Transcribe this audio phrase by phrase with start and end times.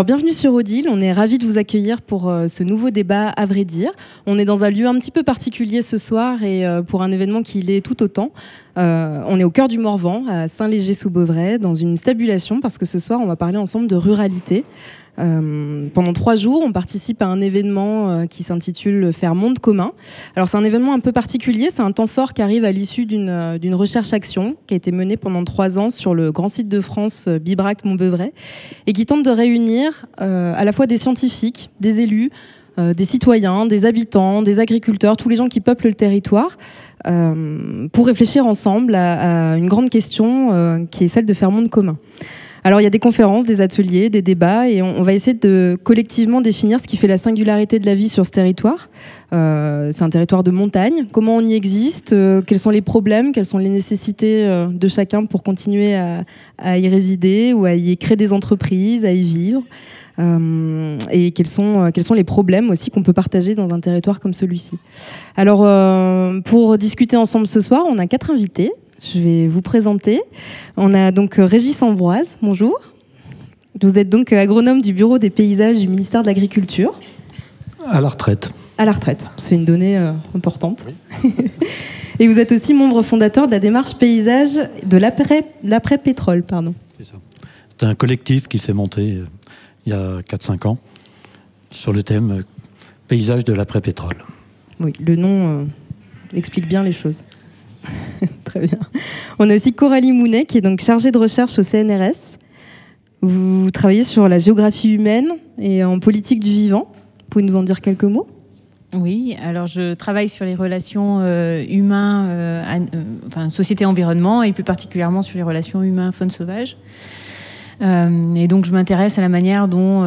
[0.00, 3.28] Alors bienvenue sur Odile, on est ravis de vous accueillir pour euh, ce nouveau débat
[3.28, 3.92] à vrai dire.
[4.24, 7.12] On est dans un lieu un petit peu particulier ce soir et euh, pour un
[7.12, 8.32] événement qui l'est tout autant.
[8.78, 12.98] Euh, on est au cœur du Morvan, à Saint-Léger-sous-Beauvrais, dans une stabulation parce que ce
[12.98, 14.64] soir on va parler ensemble de ruralité.
[15.20, 19.92] Euh, pendant trois jours, on participe à un événement euh, qui s'intitule Faire monde commun.
[20.36, 23.06] Alors c'est un événement un peu particulier, c'est un temps fort qui arrive à l'issue
[23.06, 26.80] d'une euh, recherche-action qui a été menée pendant trois ans sur le grand site de
[26.80, 28.32] France Bibrac Montbeuvray
[28.86, 32.30] et qui tente de réunir à la fois des scientifiques, des élus,
[32.78, 36.56] des citoyens, des habitants, des agriculteurs, tous les gens qui peuplent le territoire,
[37.92, 41.96] pour réfléchir ensemble à une grande question qui est celle de faire monde commun.
[42.62, 45.78] Alors il y a des conférences, des ateliers, des débats, et on, va essayer de
[45.82, 48.90] collectivement définir ce qui fait la singularité de la vie sur ce territoire.
[49.32, 51.06] Euh, c'est un territoire de montagne.
[51.10, 54.88] Comment on y existe euh, Quels sont les problèmes Quelles sont les nécessités euh, de
[54.88, 59.62] chacun pour continuer à, y résider ou à y créer des entreprises, à y vivre
[61.10, 64.34] et quels sont, quels sont les problèmes aussi qu'on peut partager dans un territoire comme
[64.34, 64.76] celui-ci.
[65.34, 65.60] Alors,
[66.42, 68.70] pour discuter ensemble ce soir, on a quatre invités.
[69.02, 70.20] Je vais vous présenter.
[70.76, 72.78] On a donc euh, Régis Ambroise, bonjour.
[73.80, 77.00] Vous êtes donc euh, agronome du Bureau des paysages du ministère de l'Agriculture.
[77.88, 78.52] À la retraite.
[78.76, 80.84] À la retraite, c'est une donnée euh, importante.
[82.18, 86.42] Et vous êtes aussi membre fondateur de la démarche paysage de l'après-pétrole.
[86.42, 86.74] pardon.
[86.98, 87.14] C'est ça.
[87.70, 89.22] C'est un collectif qui s'est monté
[89.86, 90.78] il y a 4-5 ans
[91.70, 92.44] sur le thème
[93.08, 94.16] paysage de l'après-pétrole.
[94.78, 95.66] Oui, le nom
[96.34, 97.24] explique bien les choses.
[98.44, 98.78] Très bien.
[99.38, 102.38] On a aussi Coralie Mounet, qui est donc chargée de recherche au CNRS.
[103.22, 105.28] Vous travaillez sur la géographie humaine
[105.58, 106.90] et en politique du vivant.
[106.90, 108.26] Vous pouvez nous en dire quelques mots?
[108.92, 112.64] Oui, alors je travaille sur les relations euh, humains, euh,
[112.94, 116.76] euh, enfin société-environnement, et plus particulièrement sur les relations humains-faune sauvage.
[117.80, 120.04] et donc je m'intéresse à la manière dont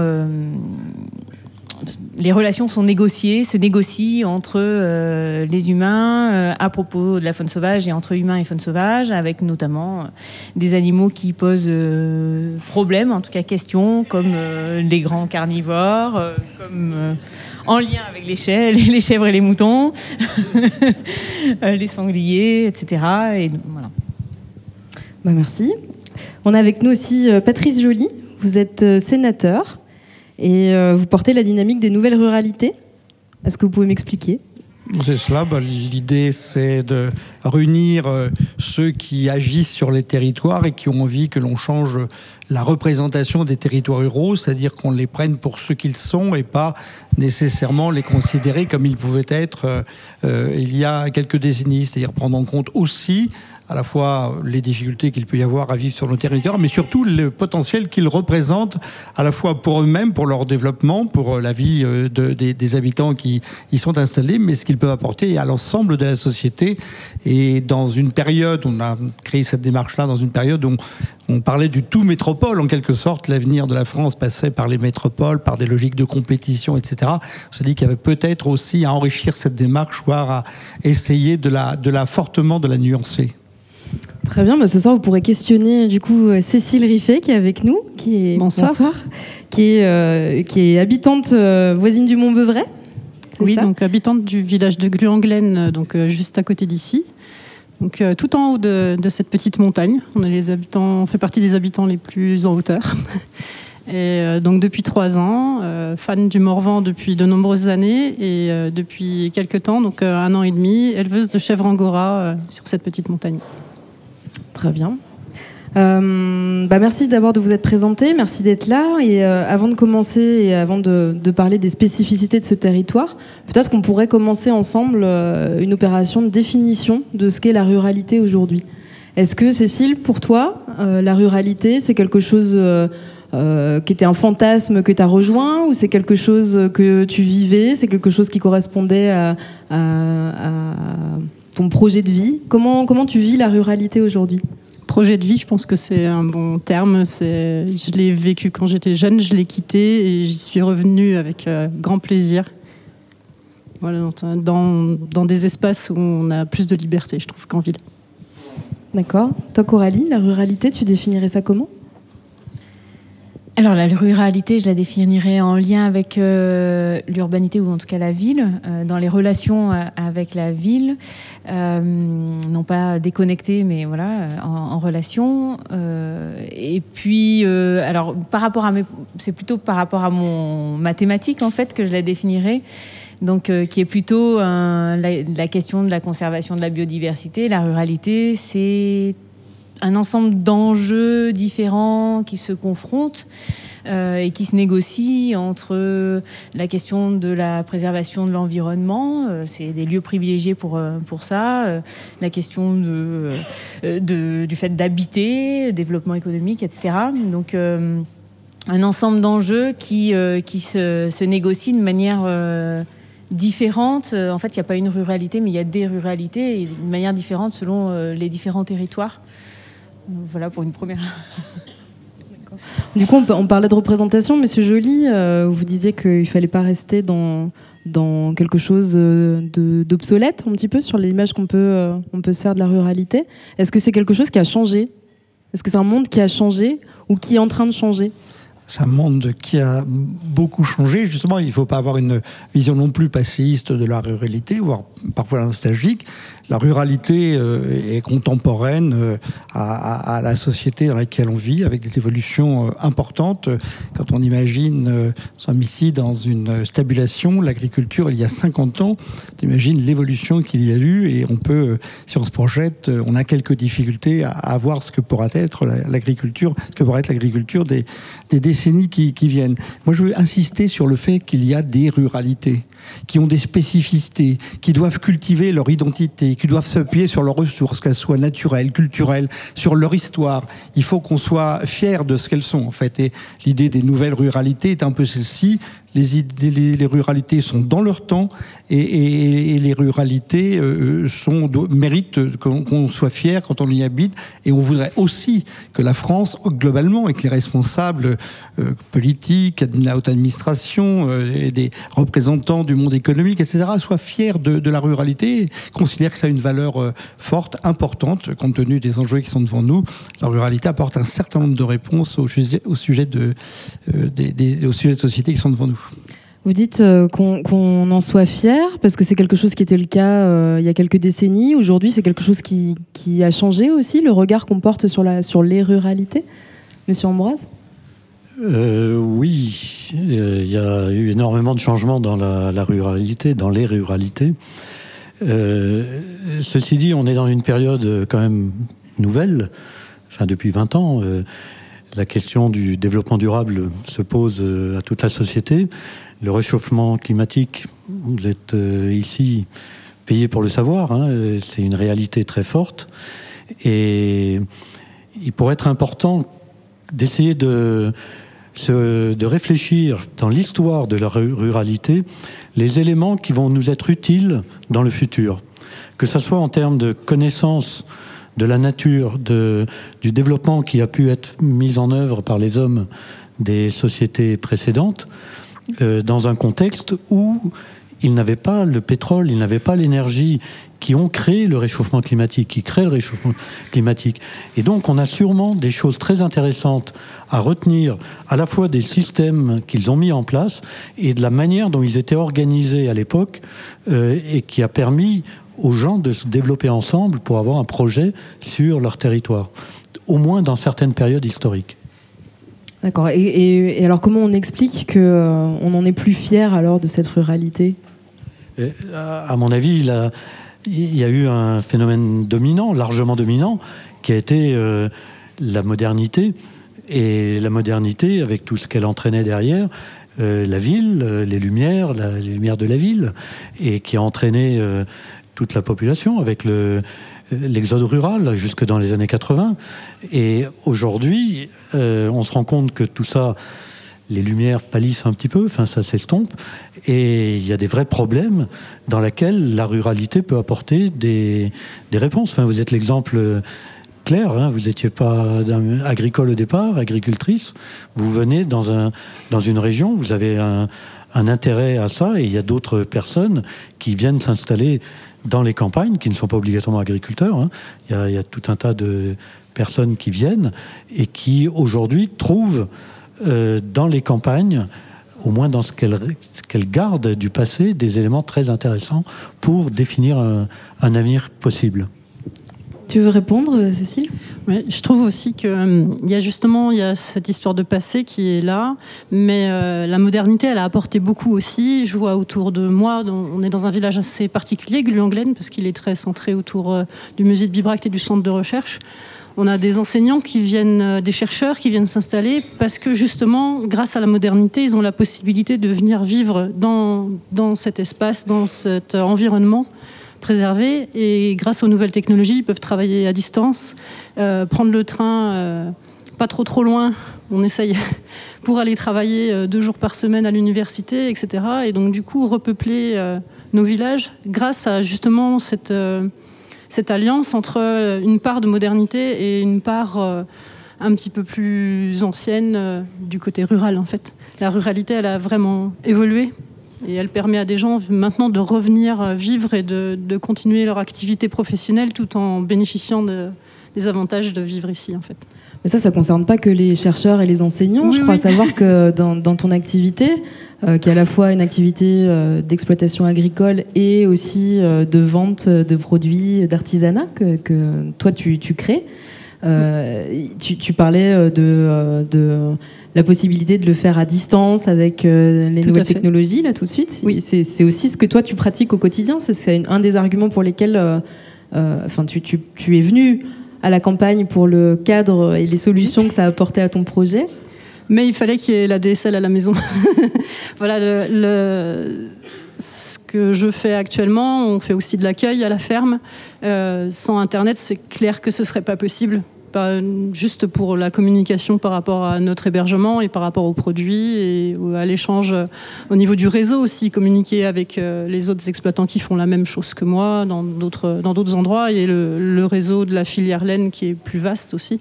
[2.17, 7.33] les relations sont négociées, se négocient entre euh, les humains euh, à propos de la
[7.33, 10.03] faune sauvage et entre humains et faune sauvage, avec notamment euh,
[10.55, 11.71] des animaux qui posent
[12.69, 14.33] problème, en tout cas question, comme
[14.77, 16.21] les grands carnivores,
[17.65, 19.93] en lien avec les chèvres, les chèvres et les moutons,
[21.61, 23.01] les sangliers, etc.
[23.35, 23.89] Et voilà.
[25.25, 25.73] Bah merci.
[26.45, 28.09] On a avec nous aussi Patrice Joly.
[28.39, 29.79] Vous êtes sénateur.
[30.43, 32.73] Et euh, vous portez la dynamique des nouvelles ruralités?
[33.45, 34.41] Est-ce que vous pouvez m'expliquer?
[35.01, 35.45] C'est cela.
[35.45, 37.11] Bah, l'idée, c'est de
[37.43, 41.99] réunir euh, ceux qui agissent sur les territoires et qui ont envie que l'on change
[42.49, 46.73] la représentation des territoires ruraux, c'est-à-dire qu'on les prenne pour ce qu'ils sont et pas
[47.17, 49.85] nécessairement les considérer comme ils pouvaient être
[50.23, 53.29] euh, il y a quelques décennies, c'est-à-dire prendre en compte aussi
[53.69, 56.67] à la fois les difficultés qu'il peut y avoir à vivre sur nos territoires, mais
[56.67, 58.77] surtout le potentiel qu'ils représentent
[59.15, 63.13] à la fois pour eux-mêmes, pour leur développement, pour la vie euh, de, des, habitants
[63.13, 66.77] qui y sont installés, mais ce qu'ils peuvent apporter à l'ensemble de la société.
[67.61, 70.75] Dans une période, on a créé cette démarche-là dans une période où
[71.29, 74.77] on, parlait du tout métropole, en quelque sorte, l'avenir de la France passait par les
[74.77, 77.11] métropoles, par des logiques de compétition, etc.
[77.13, 80.43] On s'est dit qu'il y avait peut-être aussi à enrichir cette démarche, voire à
[80.83, 83.33] essayer de la, de la fortement de la nuancer.
[84.25, 87.63] Très bien, mais ce soir vous pourrez questionner du coup Cécile Riffet qui est avec
[87.63, 88.73] nous, qui est bonsoir,
[89.49, 92.63] qui est euh, qui est habitante euh, voisine du Mont-Beuvray.
[93.39, 97.03] Oui, donc habitante du village de Gruanglen, euh, donc juste à côté d'ici.
[97.81, 101.41] Donc tout en haut de, cette petite montagne, on est les habitants, on fait partie
[101.41, 102.81] des habitants les plus en hauteur.
[103.91, 105.59] Et donc depuis trois ans,
[105.97, 110.51] fan du Morvan depuis de nombreuses années et depuis quelques temps, donc un an et
[110.51, 113.39] demi, éleveuse de chèvres angora sur cette petite montagne.
[114.53, 114.97] Très bien.
[115.75, 118.97] Euh, bah merci d'abord de vous être présenté, merci d'être là.
[119.01, 123.17] Et euh, avant de commencer et avant de, parler des spécificités de ce territoire,
[123.47, 128.19] peut-être qu'on pourrait commencer ensemble euh, une opération de définition de ce qu'est la ruralité
[128.19, 128.63] aujourd'hui.
[129.15, 132.59] Est-ce que Cécile, pour toi, la ruralité, c'est quelque chose
[133.31, 137.75] qui était un fantasme que tu as rejoint ou c'est quelque chose que tu vivais,
[137.75, 139.35] c'est quelque chose qui correspondait à,
[139.69, 140.75] à
[141.55, 142.39] ton projet de vie?
[142.49, 144.41] Comment, comment tu vis la ruralité aujourd'hui?
[144.87, 147.03] Projet de vie, je pense que c'est un bon terme.
[147.05, 151.67] Je l'ai vécu quand j'étais jeune, je l'ai quitté et j'y suis revenue avec euh,
[151.71, 152.51] grand plaisir.
[153.81, 157.75] Voilà, dans, dans, des espaces où on a plus de liberté, je trouve, qu'en ville.
[158.93, 159.31] D'accord.
[159.53, 161.67] Toi, Coralie, la ruralité, tu définirais ça comment?
[163.55, 167.99] Alors la ruralité, je la définirais en lien avec euh, l'urbanité ou en tout cas
[167.99, 170.97] la ville, euh, dans les relations euh, avec la ville,
[171.47, 175.57] non pas déconnectées mais voilà en, relation.
[176.51, 178.85] et puis alors par rapport à mes,
[179.17, 182.61] c'est plutôt par rapport à mon mathématique en fait que je la définirais.
[183.21, 187.47] Donc, qui est plutôt la, la question de la conservation de la biodiversité.
[187.47, 189.15] La ruralité, c'est
[189.81, 193.27] un ensemble d'enjeux différents qui se confrontent
[193.85, 196.21] euh, et qui se négocient entre
[196.53, 201.21] la question de la préservation de l'environnement, euh, c'est des lieux privilégiés pour, euh, pour
[201.21, 201.81] ça,
[202.21, 203.29] la question de,
[203.99, 206.95] du fait d'habiter, développement économique, etc.
[207.31, 210.13] Donc un ensemble d'enjeux qui,
[210.45, 212.85] qui se, se, négocient de manière
[213.31, 214.13] différente.
[214.13, 216.65] En fait, il n'y a pas une ruralité, mais il y a des ruralités, et
[216.67, 219.19] de manière différente selon les différents territoires.
[220.07, 220.99] Voilà pour une première.
[222.95, 224.37] du coup, on, parlait de représentation.
[224.37, 227.51] Monsieur Joly, euh, vous disiez qu'il ne fallait pas rester dans,
[227.85, 229.41] dans quelque chose euh,
[229.85, 232.67] d'obsolète, un petit peu, sur l'image qu'on peut, euh, on peut se faire de la
[232.67, 233.25] ruralité.
[233.57, 234.89] Est-ce que c'est quelque chose qui a changé?
[235.53, 236.79] Est-ce que c'est un monde qui a changé
[237.09, 238.11] ou qui est en train de changer?
[238.65, 241.05] C'est un monde qui a beaucoup changé.
[241.05, 242.21] Justement, il ne faut pas avoir une
[242.55, 244.83] vision non plus passéiste de la ruralité, voire
[245.15, 246.05] parfois nostalgique
[246.53, 249.17] la ruralité euh, est contemporaine euh,
[249.55, 253.49] à, la société dans laquelle on vit, avec des évolutions euh, importantes.
[253.97, 258.97] Quand on imagine, nous sommes ici dans une stabulation, l'agriculture il y a 50 ans,
[259.41, 263.15] on imagine l'évolution qu'il y a eu et on peut, si on se projette, on
[263.15, 267.63] a quelques difficultés à, voir ce que pourra être l'agriculture, ce que pourra être l'agriculture
[267.63, 267.83] des,
[268.31, 269.55] décennies qui viennent.
[269.87, 272.63] Moi, je veux insister sur le fait qu'il y a des ruralités
[273.07, 277.79] qui ont des spécificités, qui doivent cultiver leur identité, qui doivent s'appuyer sur leurs ressources,
[277.79, 280.45] qu'elles soient naturelles, culturelles, sur leur histoire.
[280.75, 282.99] Il faut qu'on soit fier de ce qu'elles sont, en fait.
[282.99, 283.13] Et
[283.45, 285.61] l'idée des nouvelles ruralités est un peu celle-ci
[285.95, 288.29] les, les, ruralités sont dans leur temps
[288.69, 294.15] et, les ruralités euh, sont, méritent qu'on soit fier quand on y habite.
[294.45, 298.17] Et on voudrait aussi que la France, globalement, et que les responsables
[298.59, 303.97] euh, politiques, de la haute administration euh, et des représentants du monde économique, etc., soient
[303.97, 308.79] fiers de, la ruralité et considèrent que ça a une valeur forte, importante, compte tenu
[308.79, 309.83] des enjeux qui sont devant nous.
[310.21, 313.35] La ruralité apporte un certain nombre de réponses au sujet, au sujet, de,
[313.87, 315.82] des, au sujet de société qui sont devant nous.
[316.45, 319.85] Vous dites euh, qu'on en soit fier, parce que c'est quelque chose qui était le
[319.85, 321.55] cas euh, il y a quelques décennies.
[321.55, 322.75] Aujourd'hui, c'est quelque chose qui,
[323.23, 325.03] a changé aussi, le regard qu'on porte sur,
[325.43, 326.25] les ruralités.
[326.89, 327.47] Monsieur Ambroise?
[328.41, 334.33] Euh, Oui, il y a eu énormément de changements dans la, ruralité, dans les ruralités.
[335.21, 338.51] ceci dit, on est dans une période quand même
[338.99, 339.49] nouvelle,
[340.09, 341.01] enfin depuis 20 ans
[341.95, 345.67] la question du développement durable se pose euh, à toute la société.
[346.21, 349.45] Le réchauffement climatique, vous êtes euh, ici
[350.05, 352.89] payé pour le savoir, hein, c'est une réalité très forte.
[353.63, 354.39] Et
[355.21, 356.25] il pourrait être important
[356.91, 357.93] d'essayer de,
[358.67, 362.03] de réfléchir dans l'histoire de la ruralité
[362.57, 365.41] les éléments qui vont nous être utiles dans le futur.
[365.97, 367.85] Que ce soit en termes de connaissances
[368.37, 372.87] de la nature, du développement qui a pu être mis en œuvre par les hommes
[373.39, 375.07] des sociétés précédentes,
[375.81, 377.39] euh, dans un contexte où
[378.01, 380.41] ils n'avaient pas le pétrole, ils n'avaient pas l'énergie
[380.81, 383.33] qui ont créé le réchauffement climatique, qui créent le réchauffement
[383.71, 384.19] climatique.
[384.57, 386.93] Et donc on a sûrement des choses très intéressantes
[387.29, 390.61] à retenir, à la fois des systèmes qu'ils ont mis en place
[390.97, 393.41] et de la manière dont ils étaient organisés à l'époque,
[393.87, 395.23] euh, et qui a permis
[395.57, 399.49] aux gens de se développer ensemble pour avoir un projet sur leur territoire,
[400.07, 401.77] au moins dans certaines périodes historiques.
[402.83, 403.09] D'accord.
[403.09, 407.75] Et, alors, comment on explique qu'on euh, n'en est plus fier alors de cette ruralité?
[408.93, 410.11] À mon avis, il, a,
[410.65, 413.59] il, y a eu un phénomène dominant, largement dominant,
[414.01, 414.89] qui a été euh,
[415.39, 416.33] la modernité.
[416.89, 419.69] Et la modernité, avec tout ce qu'elle entraînait derrière,
[420.19, 423.13] euh, la ville, les lumières, les lumières de la ville,
[423.61, 424.61] et qui a entraîné
[425.35, 426.81] toute la population avec le,
[427.31, 429.55] l'exode rural jusque dans les années 80.
[430.11, 433.35] Et aujourd'hui, euh, on se rend compte que tout ça,
[434.09, 436.33] les lumières pâlissent un petit peu, enfin ça s'estompe,
[436.87, 438.47] et il y a des vrais problèmes
[438.87, 441.51] dans lesquels la ruralité peut apporter des,
[441.91, 442.33] des réponses.
[442.33, 443.41] Enfin, vous êtes l'exemple
[444.03, 445.39] clair, hein, vous n'étiez pas
[445.85, 447.53] agricole au départ, agricultrice,
[447.95, 448.91] vous venez dans, un,
[449.31, 450.67] dans une région, vous avez un,
[451.13, 453.43] un intérêt à ça, et il y a d'autres personnes
[453.79, 454.81] qui viennent s'installer
[455.25, 457.37] dans les campagnes, qui ne sont pas obligatoirement agriculteurs.
[457.37, 457.49] Hein.
[457.89, 459.15] Il, y a, tout un tas de
[459.53, 460.51] personnes qui viennent
[460.95, 462.67] et qui aujourd'hui trouvent
[463.25, 464.67] euh, dans les campagnes,
[465.23, 469.03] au moins dans ce qu'elles gardent du passé, des éléments très intéressants
[469.39, 470.47] pour définir un,
[470.81, 471.87] avenir possible.
[472.87, 474.09] Tu veux répondre, Cécile?
[474.47, 478.03] Oui, Je trouve aussi qu'il euh, y a justement y a cette histoire de passé
[478.03, 478.75] qui est là,
[479.11, 481.85] mais euh, la modernité, elle a apporté beaucoup aussi.
[481.85, 485.65] Je vois autour de moi, on est dans un village assez particulier, Gulanglen, parce qu'il
[485.65, 486.83] est très centré autour
[487.17, 488.79] du musée de Bibracte et du centre de recherche.
[489.35, 493.61] On a des enseignants qui viennent, euh, des chercheurs qui viennent s'installer parce que justement,
[493.61, 498.27] grâce à la modernité, ils ont la possibilité de venir vivre dans, dans cet espace,
[498.27, 499.65] dans cet environnement
[500.23, 500.89] préservé.
[500.95, 503.75] Et grâce aux nouvelles technologies, ils peuvent travailler à distance,
[504.17, 505.69] euh, prendre le train euh,
[506.17, 506.93] pas trop trop loin.
[507.29, 507.75] On essaye
[508.43, 511.43] pour aller travailler deux jours par semaine à l'université, etc.
[511.65, 513.17] Et donc du coup, repeupler
[513.53, 515.73] nos villages grâce à justement cette
[516.73, 520.23] cette alliance entre euh, une part de modernité et une part euh,
[520.79, 524.11] un petit peu plus ancienne euh, du côté rural en fait.
[524.39, 526.33] La ruralité, elle a vraiment évolué
[526.87, 531.27] et elle permet à des gens maintenant de revenir vivre et de, continuer leur activité
[531.27, 533.03] professionnelle tout en bénéficiant
[533.75, 535.17] des avantages de vivre ici en fait.
[535.63, 537.91] Mais ça, ça ne concerne pas que les chercheurs et les enseignants.
[537.91, 540.09] je crois savoir que dans, ton activité,
[540.67, 544.99] euh, qui est à la fois une activité euh, d'exploitation agricole et aussi euh, de
[544.99, 548.85] vente de produits d'artisanat que, toi tu, crées,
[550.39, 552.55] tu, parlais de, de,
[552.95, 557.01] la possibilité de le faire à distance avec les nouvelles technologies, là tout de suite.
[557.03, 557.21] Oui.
[557.21, 559.19] C'est aussi ce que toi tu pratiques au quotidien.
[559.19, 561.01] C'est un des arguments pour lesquels
[561.53, 563.25] enfin, tu, tu es venu
[563.63, 566.83] à la campagne pour le cadre et les solutions que ça a apporté à ton
[566.83, 567.27] projet.
[567.89, 569.53] Mais il fallait qu'il y ait la DSL à la maison.
[570.57, 572.09] voilà, le,
[572.57, 575.99] ce que je fais actuellement, on fait aussi de l'accueil à la ferme.
[576.43, 579.21] Euh, sans Internet, c'est clair que ce ne serait pas possible
[580.13, 584.57] juste pour la communication par rapport à notre hébergement et par rapport aux produits et
[584.75, 585.45] à l'échange euh,
[585.89, 589.45] au niveau du réseau aussi, communiquer avec euh, les autres exploitants qui font la même
[589.45, 593.71] chose que moi dans d'autres, dans d'autres endroits et le, réseau de la filière laine
[593.71, 594.79] qui est plus vaste aussi.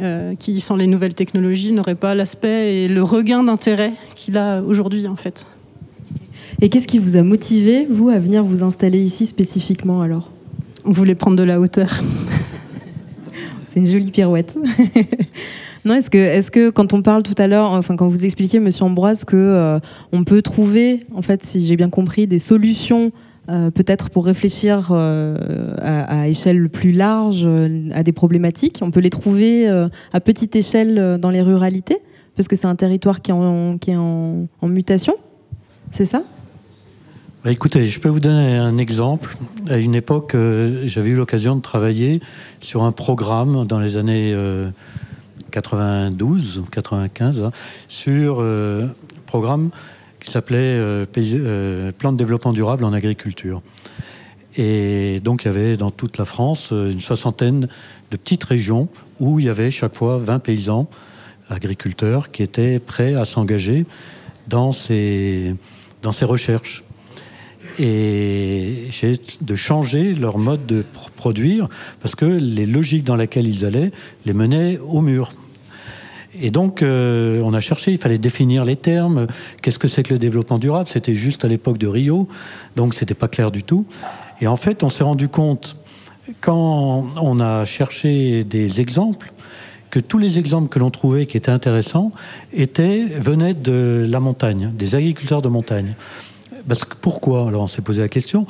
[0.00, 4.62] Euh, qui, sans les nouvelles technologies, n'aurait pas l'aspect et le regain d'intérêt qu'il a
[4.62, 5.46] aujourd'hui, en fait.
[6.62, 10.30] Et qu'est-ce qui vous a motivé, vous, à venir vous installer ici spécifiquement alors?
[10.84, 12.00] On voulait prendre de la hauteur.
[13.70, 14.56] C'est une jolie pirouette.
[15.84, 18.58] non, est-ce que, est que quand on parle tout à l'heure, enfin quand vous expliquez,
[18.58, 19.78] Monsieur Ambroise, que euh,
[20.10, 23.12] on peut trouver, en fait, si j'ai bien compris, des solutions
[23.48, 27.48] euh, peut-être pour réfléchir euh, à, échelle plus large
[27.92, 31.98] à des problématiques, on peut les trouver à petite échelle dans les ruralités,
[32.34, 35.14] parce que c'est un territoire qui est en mutation,
[35.92, 36.24] c'est ça?
[37.42, 39.34] Bah, écoutez, je peux vous donner un exemple.
[39.66, 42.20] À une époque, euh, j'avais eu l'occasion de travailler
[42.60, 44.36] sur un programme dans les années
[45.50, 47.50] 92 ou 95
[47.88, 49.70] sur euh, un programme
[50.20, 53.62] qui s'appelait euh, Plan de développement durable en agriculture.
[54.58, 57.68] Et donc, il y avait dans toute la France une soixantaine
[58.10, 60.90] de petites régions où il y avait chaque fois 20 paysans
[61.48, 63.86] agriculteurs qui étaient prêts à s'engager
[64.46, 65.54] dans ces,
[66.02, 66.84] dans ces recherches
[67.80, 68.90] et
[69.40, 70.84] de changer leur mode de
[71.16, 71.68] produire
[72.02, 73.90] parce que les logiques dans lesquelles ils allaient
[74.26, 75.32] les menaient au mur.
[76.38, 79.26] Et donc, euh, on a cherché, il fallait définir les termes.
[79.62, 80.88] Qu'est-ce que c'est que le développement durable?
[80.88, 82.28] C'était juste à l'époque de Rio,
[82.76, 83.84] donc c'était pas clair du tout.
[84.40, 85.76] Et en fait, on s'est rendu compte,
[86.40, 89.32] quand on a cherché des exemples,
[89.90, 92.12] que tous les exemples que l'on trouvait qui étaient intéressants
[92.52, 95.94] étaient, venaient de la montagne, des agriculteurs de montagne.
[96.70, 98.46] Parce que pourquoi Alors on s'est posé la question?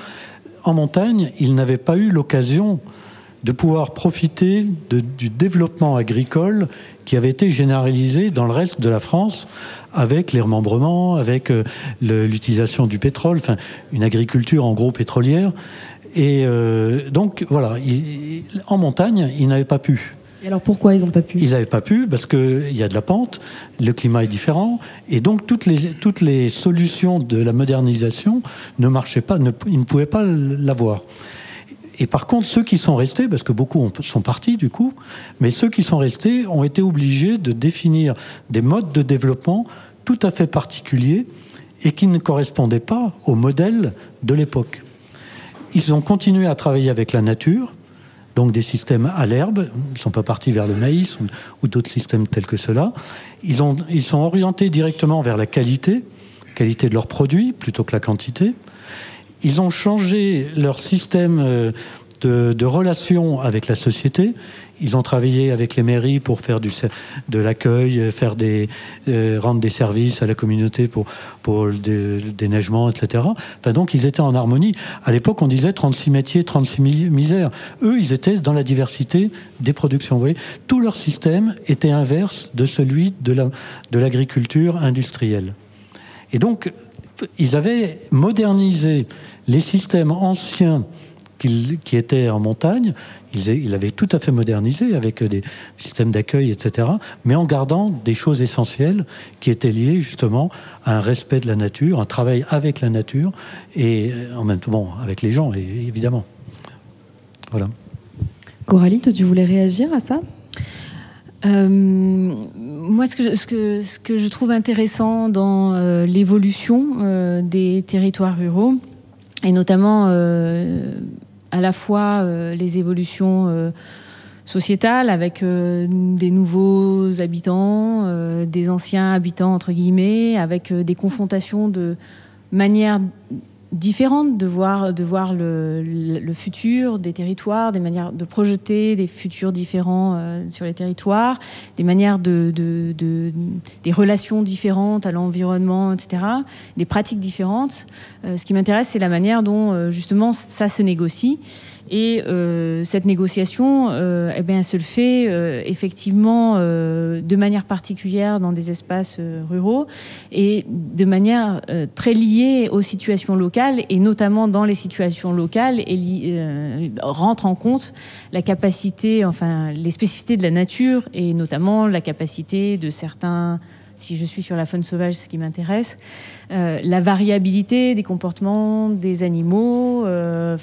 [0.65, 2.79] En montagne, ils n'avaient pas eu l'occasion
[3.45, 6.69] de pouvoir profiter du développement agricole
[7.07, 9.49] qui avait été généralisé dans le reste de la France
[9.95, 11.65] avec les remembrements, avec euh,
[12.03, 13.57] l'utilisation du pétrole, enfin
[13.91, 15.53] une agriculture en gros pétrolière.
[16.15, 17.77] Et euh, donc voilà,
[18.67, 20.15] en montagne, ils n'avaient pas pu.
[20.43, 21.39] Et alors pourquoi ils n'ont pas pu?
[21.39, 23.41] Ils n'avaient pas pu parce qu'il y a de la pente,
[23.79, 28.43] le climat est différent, et donc toutes les, toutes les solutions de la modernisation
[28.79, 31.03] ne marchaient pas, ils ne pouvaient pas l'avoir.
[31.99, 34.95] Et par contre, ceux qui sont restés, parce que beaucoup sont partis du coup,
[35.39, 38.15] mais ceux qui sont restés ont été obligés de définir
[38.49, 39.67] des modes de développement
[40.07, 41.27] tout à fait particuliers
[41.83, 43.93] et qui ne correspondaient pas au modèle
[44.23, 44.83] de l'époque.
[45.75, 47.75] Ils ont continué à travailler avec la nature,
[48.41, 51.19] donc des systèmes à l'herbe, ils ne sont pas partis vers le maïs
[51.63, 52.95] ou, d'autres systèmes tels que cela.
[53.43, 56.05] Ils, ont, ils sont orientés directement vers la qualité,
[56.55, 58.55] qualité de leurs produits plutôt que la quantité.
[59.43, 61.73] Ils ont changé leur système euh,
[62.23, 64.33] de, de relations avec la société.
[64.81, 68.69] Ils ont travaillé avec les mairies pour faire de l'accueil, faire des,
[69.09, 71.07] euh, rendre des services à la communauté pour,
[71.43, 73.25] pour le déneigement, etc.
[73.59, 74.75] Enfin, donc, ils étaient en harmonie.
[75.05, 77.51] À l'époque, on disait 36 métiers, 36 misères.
[77.83, 80.17] Eux, ils étaient dans la diversité des productions.
[80.17, 83.33] Vous voyez, tout leur système était inverse de celui de
[83.93, 85.55] l'agriculture la, de industrielle.
[86.33, 86.73] Et donc,
[87.39, 89.07] ils avaient modernisé
[89.47, 90.85] les systèmes anciens
[91.39, 92.95] qui étaient en montagne,
[93.35, 95.43] ils, avaient tout à fait modernisé avec des
[95.77, 96.89] systèmes d'accueil, etc.,
[97.25, 99.05] mais en gardant des choses essentielles
[99.41, 100.51] qui étaient liées justement
[100.85, 103.33] à un respect de la nature, un travail avec la nature
[103.77, 106.25] et en même temps avec les gens, évidemment.
[107.51, 107.69] Voilà.
[108.67, 110.21] Coralie, toi, tu voulais réagir à ça?
[111.47, 116.99] Euh, moi, ce que, je, ce, que, ce que, je, trouve intéressant dans euh, l'évolution
[117.01, 118.75] euh, des territoires ruraux,
[119.43, 120.09] et notamment
[121.50, 123.71] à la fois euh, les évolutions euh,
[124.45, 128.07] sociétales avec euh, des nouveaux habitants,
[128.47, 131.97] des anciens habitants entre guillemets, avec des confrontations de
[132.52, 133.00] manières
[133.73, 139.07] différentes de voir, de voir le, le, futur des territoires, des manières de projeter des
[139.07, 141.39] futurs différents sur les territoires,
[141.77, 143.33] des manières de, de, de
[143.85, 146.25] des relations différentes à l'environnement, etc.,
[146.77, 147.87] des pratiques différentes.
[148.25, 151.39] ce qui m'intéresse, c'est la manière dont justement ça se négocie.
[151.91, 158.39] Et euh, cette négociation, euh, eh bien, se le fait euh, effectivement de manière particulière
[158.39, 159.19] dans des espaces
[159.49, 159.87] ruraux
[160.31, 161.61] et de manière
[161.95, 166.41] très liée aux situations locales et notamment dans les situations locales et
[167.03, 167.93] rentre en compte
[168.33, 173.61] la capacité, enfin les spécificités de la nature et notamment la capacité de certains
[174.00, 175.99] si je suis sur la faune sauvage, ce qui m'intéresse,
[176.50, 180.57] euh, la variabilité des comportements des animaux euh,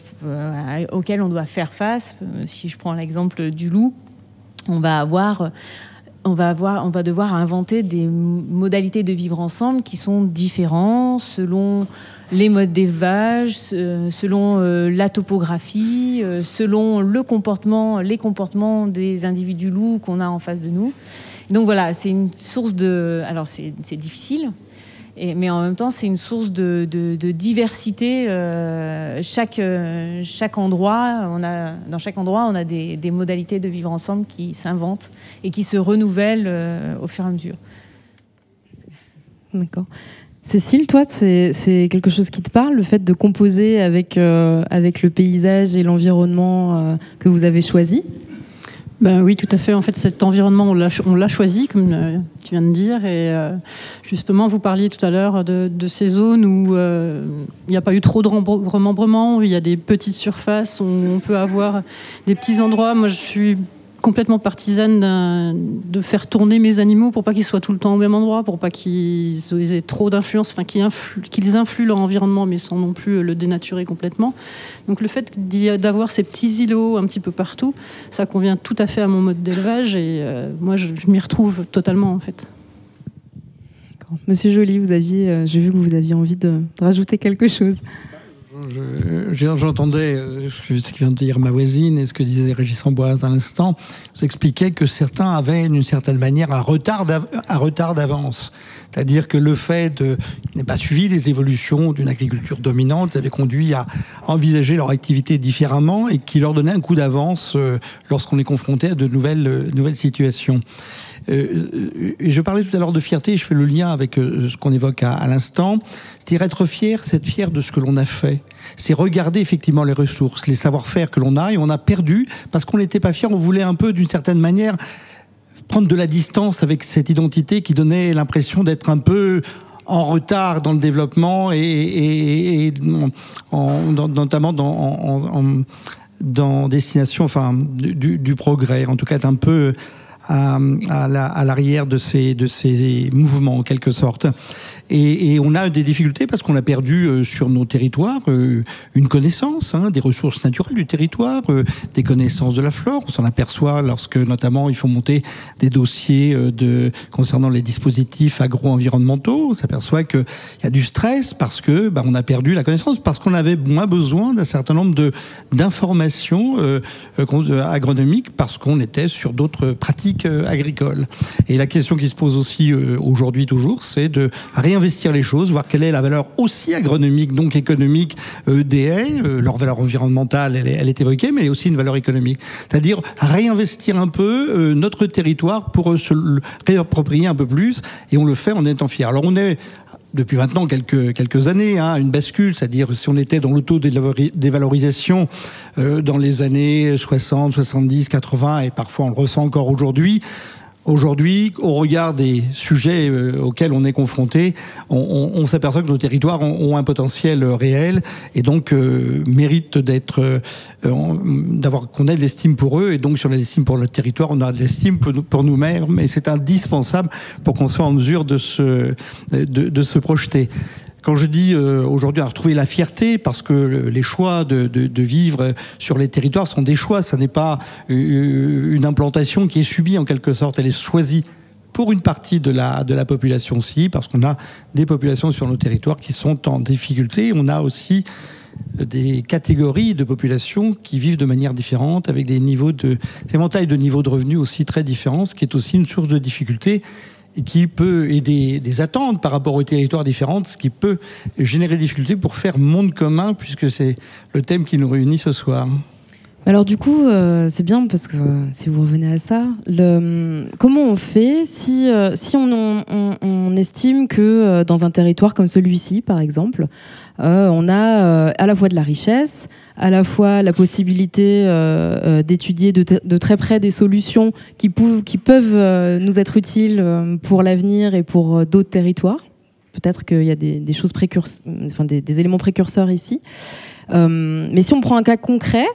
[0.92, 2.18] auxquels on doit faire face.
[2.22, 3.94] Euh, si je prends l'exemple du loup,
[4.68, 5.06] on va
[6.24, 11.20] on va, avoir, on va devoir inventer des modalités de vivre ensemble qui sont différents
[11.20, 11.88] selon
[12.34, 20.20] les modes d'élevage, selon la topographie, selon le comportement, les comportements des individus loups qu'on
[20.20, 20.92] a en face de nous.
[21.50, 23.24] Donc voilà, c'est une source de.
[23.26, 24.52] Alors c'est difficile,
[25.36, 26.86] mais en même temps, c'est une source de,
[27.32, 28.30] diversité.
[28.30, 29.60] Euh, chaque,
[30.24, 34.54] chaque endroit, on a, dans chaque endroit, on a des, modalités de vivre ensemble qui
[34.54, 35.12] s'inventent
[35.44, 37.56] et qui se renouvellent euh, au fur et à mesure.
[39.54, 39.86] D'accord.
[40.44, 45.02] Cécile, toi, c'est quelque chose qui te parle, le fait de composer avec, euh, avec
[45.02, 48.04] le paysage et l'environnement que vous avez choisi?
[49.00, 49.74] Ben oui, tout à fait.
[49.74, 53.06] En fait, cet environnement, on l'a choisi, comme euh, tu viens de dire.
[53.06, 53.50] Et euh,
[54.02, 57.24] justement, vous parliez tout à l'heure de, ces zones où euh,
[57.68, 60.86] il n'y a pas eu trop de remembrement, il y a des petites surfaces, où
[60.86, 61.84] on peut avoir
[62.26, 62.96] des petits endroits.
[62.96, 63.58] Moi, je suis
[64.02, 65.54] complètement partisane
[65.86, 68.44] de faire tourner mes animaux pour pas qu'ils soient tout le temps au même endroit,
[68.44, 69.42] pour pas qu'ils
[69.74, 74.34] aient trop d'influence, enfin qu'ils influent, leur environnement, mais sans non plus le dénaturer complètement.
[74.88, 75.38] Donc le fait
[75.80, 77.74] d'avoir ces petits îlots un petit peu partout,
[78.10, 81.66] ça convient tout à fait à mon mode d'élevage et euh, moi je, m'y retrouve
[81.72, 82.48] totalement en fait.
[84.28, 87.82] Monsieur Joly, vous aviez, euh, j'ai vu que vous aviez envie de rajouter quelque chose.
[89.32, 93.24] J'entendais euh, ce que vient de dire ma voisine et ce que disait Régis Amboise
[93.24, 93.76] à l'instant.
[94.16, 97.06] Vous expliquait que certains avaient, d'une certaine manière, un retard
[97.96, 98.52] d'avance.
[98.92, 100.18] C'est-à-dire que le fait de
[100.56, 103.86] n'aient pas suivi les évolutions d'une agriculture dominante avait conduit à
[104.26, 108.90] envisager leur activité différemment et qui leur donnait un coup d'avance euh, lorsqu'on est confronté
[108.90, 110.60] à de nouvelles, euh, nouvelles situations.
[111.28, 115.04] Je parlais tout à l'heure de fierté, je fais le lien avec ce qu'on évoque
[115.04, 115.80] à, l'instant.
[116.20, 118.42] C'est-à-dire être fier, c'est être fier de ce que l'on a fait.
[118.76, 122.66] C'est regarder effectivement les ressources, les savoir-faire que l'on a, et on a perdu parce
[122.66, 124.78] qu'on n'était pas fier, on voulait un peu d'une certaine manière
[125.68, 129.42] prendre de la distance avec cette identité qui donnait l'impression d'être un peu
[129.86, 132.74] en retard dans le développement et,
[133.52, 135.64] notamment dans,
[136.22, 138.86] dans destination enfin du, du, progrès.
[138.86, 139.74] En tout cas un peu
[140.28, 144.28] à, à l'arrière de ces, de ces mouvements en quelque sorte.
[144.90, 148.64] Et, et on a des difficultés parce qu'on a perdu euh, sur nos territoires euh,
[148.96, 153.04] une connaissance hein, des ressources naturelles du territoire, euh, des connaissances de la flore.
[153.08, 155.24] On s'en aperçoit lorsque notamment il faut monter
[155.60, 159.50] des dossiers de, concernant les dispositifs agro-environnementaux.
[159.52, 160.26] On s'aperçoit qu'il
[160.64, 163.56] y a du stress parce que bah, on a perdu la connaissance, parce qu'on avait
[163.56, 165.12] moins besoin d'un certain nombre de
[165.52, 166.58] d'informations
[167.18, 171.08] agronomiques parce qu'on était sur d'autres pratiques agricoles.
[171.48, 175.52] Et la question qui se pose aussi aujourd'hui toujours, c'est de rien réinvestir les choses,
[175.52, 178.16] voir quelle est la valeur aussi agronomique, donc économique
[178.48, 179.22] des haies.
[179.22, 182.40] leur valeur environnementale, elle est, elle est évoquée, mais aussi une valeur économique.
[182.70, 186.14] C'est-à-dire réinvestir un peu notre territoire pour se
[186.68, 189.10] réapproprier un peu plus, et on le fait en étant fier.
[189.10, 189.58] Alors on est
[190.14, 195.28] depuis maintenant quelques, années, hein, une bascule, c'est-à-dire si on était dans l'auto-dévalorisation
[195.78, 200.22] euh, dans les années 60, 70, 80, et parfois on le ressent encore aujourd'hui,
[200.88, 204.54] Aujourd'hui, au regard des sujets euh, auxquels on est confronté,
[204.90, 208.02] on, s'aperçoit que nos territoires ont, un potentiel réel
[208.36, 210.40] et donc euh, méritent d'être, euh,
[210.86, 214.40] d'avoir qu'on ait de l'estime pour eux et donc sur l'estime pour le territoire, on
[214.40, 217.10] a de l'estime pour, nous-mêmes et c'est indispensable
[217.44, 218.94] pour qu'on soit en mesure de se,
[219.34, 220.48] de se projeter.
[221.08, 225.54] Quand je dis euh, aujourd'hui à retrouver la fierté, parce que les choix de, vivre
[225.80, 229.98] sur les territoires sont des choix, ça n'est pas euh, une implantation qui est subie
[229.98, 231.24] en quelque sorte, elle est choisie
[231.72, 234.36] pour une partie de la, population aussi, parce qu'on a
[234.76, 237.32] des populations sur nos territoires qui sont en difficulté.
[237.34, 238.04] On a aussi
[238.78, 242.98] des catégories de populations qui vivent de manière différente, avec des niveaux de,
[243.32, 246.82] de niveaux de revenus aussi très différents, ce qui est aussi une source de difficulté
[247.46, 250.98] qui peut aider des attentes par rapport aux territoires différents, ce qui peut
[251.38, 253.96] générer des difficultés pour faire monde commun, puisque c'est
[254.34, 255.68] le thème qui nous réunit ce soir.
[256.48, 260.48] Alors du coup, euh, c'est bien parce que euh, si vous revenez à ça, le,
[260.58, 266.68] comment on fait si, euh, on, estime que dans un territoire comme celui-ci, par exemple,
[267.20, 271.44] on a à la fois de la richesse, à la fois la possibilité
[272.26, 278.46] d'étudier de, très près des solutions qui, peuvent nous être utiles pour l'avenir et pour
[278.46, 279.26] d'autres territoires.
[279.74, 280.92] Peut-être qu'il y a des, choses
[281.66, 283.22] enfin des, des, éléments précurseurs ici.
[283.90, 285.66] mais si on prend un cas concret,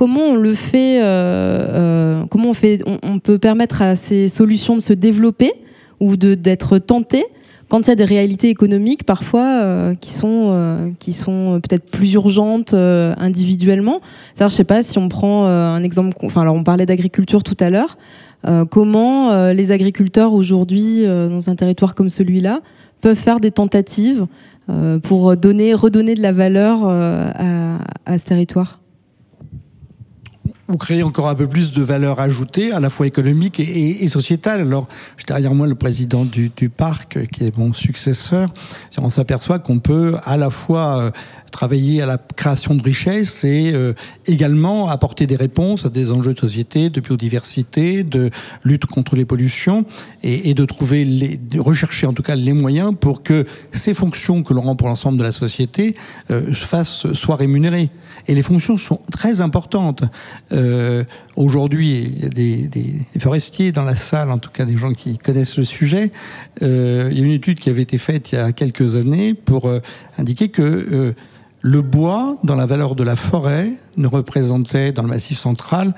[0.00, 4.74] comment on le fait, euh, euh, comment on, fait on, peut permettre à ces solutions
[4.74, 5.52] de se développer
[6.00, 7.26] ou d'être tentées
[7.68, 12.72] quand il y a des réalités économiques parfois euh, qui sont, sont peut-être plus urgentes
[12.72, 14.00] individuellement.
[14.38, 17.58] Je ne sais pas si on prend un exemple, enfin alors on parlait d'agriculture tout
[17.60, 17.98] à l'heure,
[18.70, 22.62] comment les agriculteurs aujourd'hui dans un territoire comme celui-là
[23.02, 24.26] peuvent faire des tentatives
[25.02, 28.80] pour donner, redonner de la valeur à ce territoire?
[30.70, 34.60] Vous créez encore un peu plus de valeur ajoutée, à la fois économique et, sociétale.
[34.60, 38.52] Alors, j'ai derrière moi le président du, du, parc, qui est mon successeur.
[38.98, 41.10] On s'aperçoit qu'on peut à la fois euh,
[41.50, 43.94] travailler à la création de richesses et euh,
[44.26, 48.30] également apporter des réponses à des enjeux de société, de biodiversité, de
[48.64, 49.84] lutte contre les pollutions,
[50.22, 53.94] et, et de trouver, les, de rechercher en tout cas les moyens pour que ces
[53.94, 55.94] fonctions que l'on rend pour l'ensemble de la société
[56.30, 57.90] euh, fassent, soient rémunérées.
[58.28, 60.02] Et les fonctions sont très importantes.
[60.52, 61.04] Euh,
[61.40, 64.92] Aujourd'hui, il y a des, des, forestiers dans la salle, en tout cas des gens
[64.92, 66.12] qui connaissent le sujet.
[66.60, 69.32] Euh, il y a une étude qui avait été faite il y a quelques années
[69.32, 69.80] pour euh,
[70.18, 71.14] indiquer que euh,
[71.62, 75.94] le bois, dans la valeur de la forêt, ne représentait dans le massif central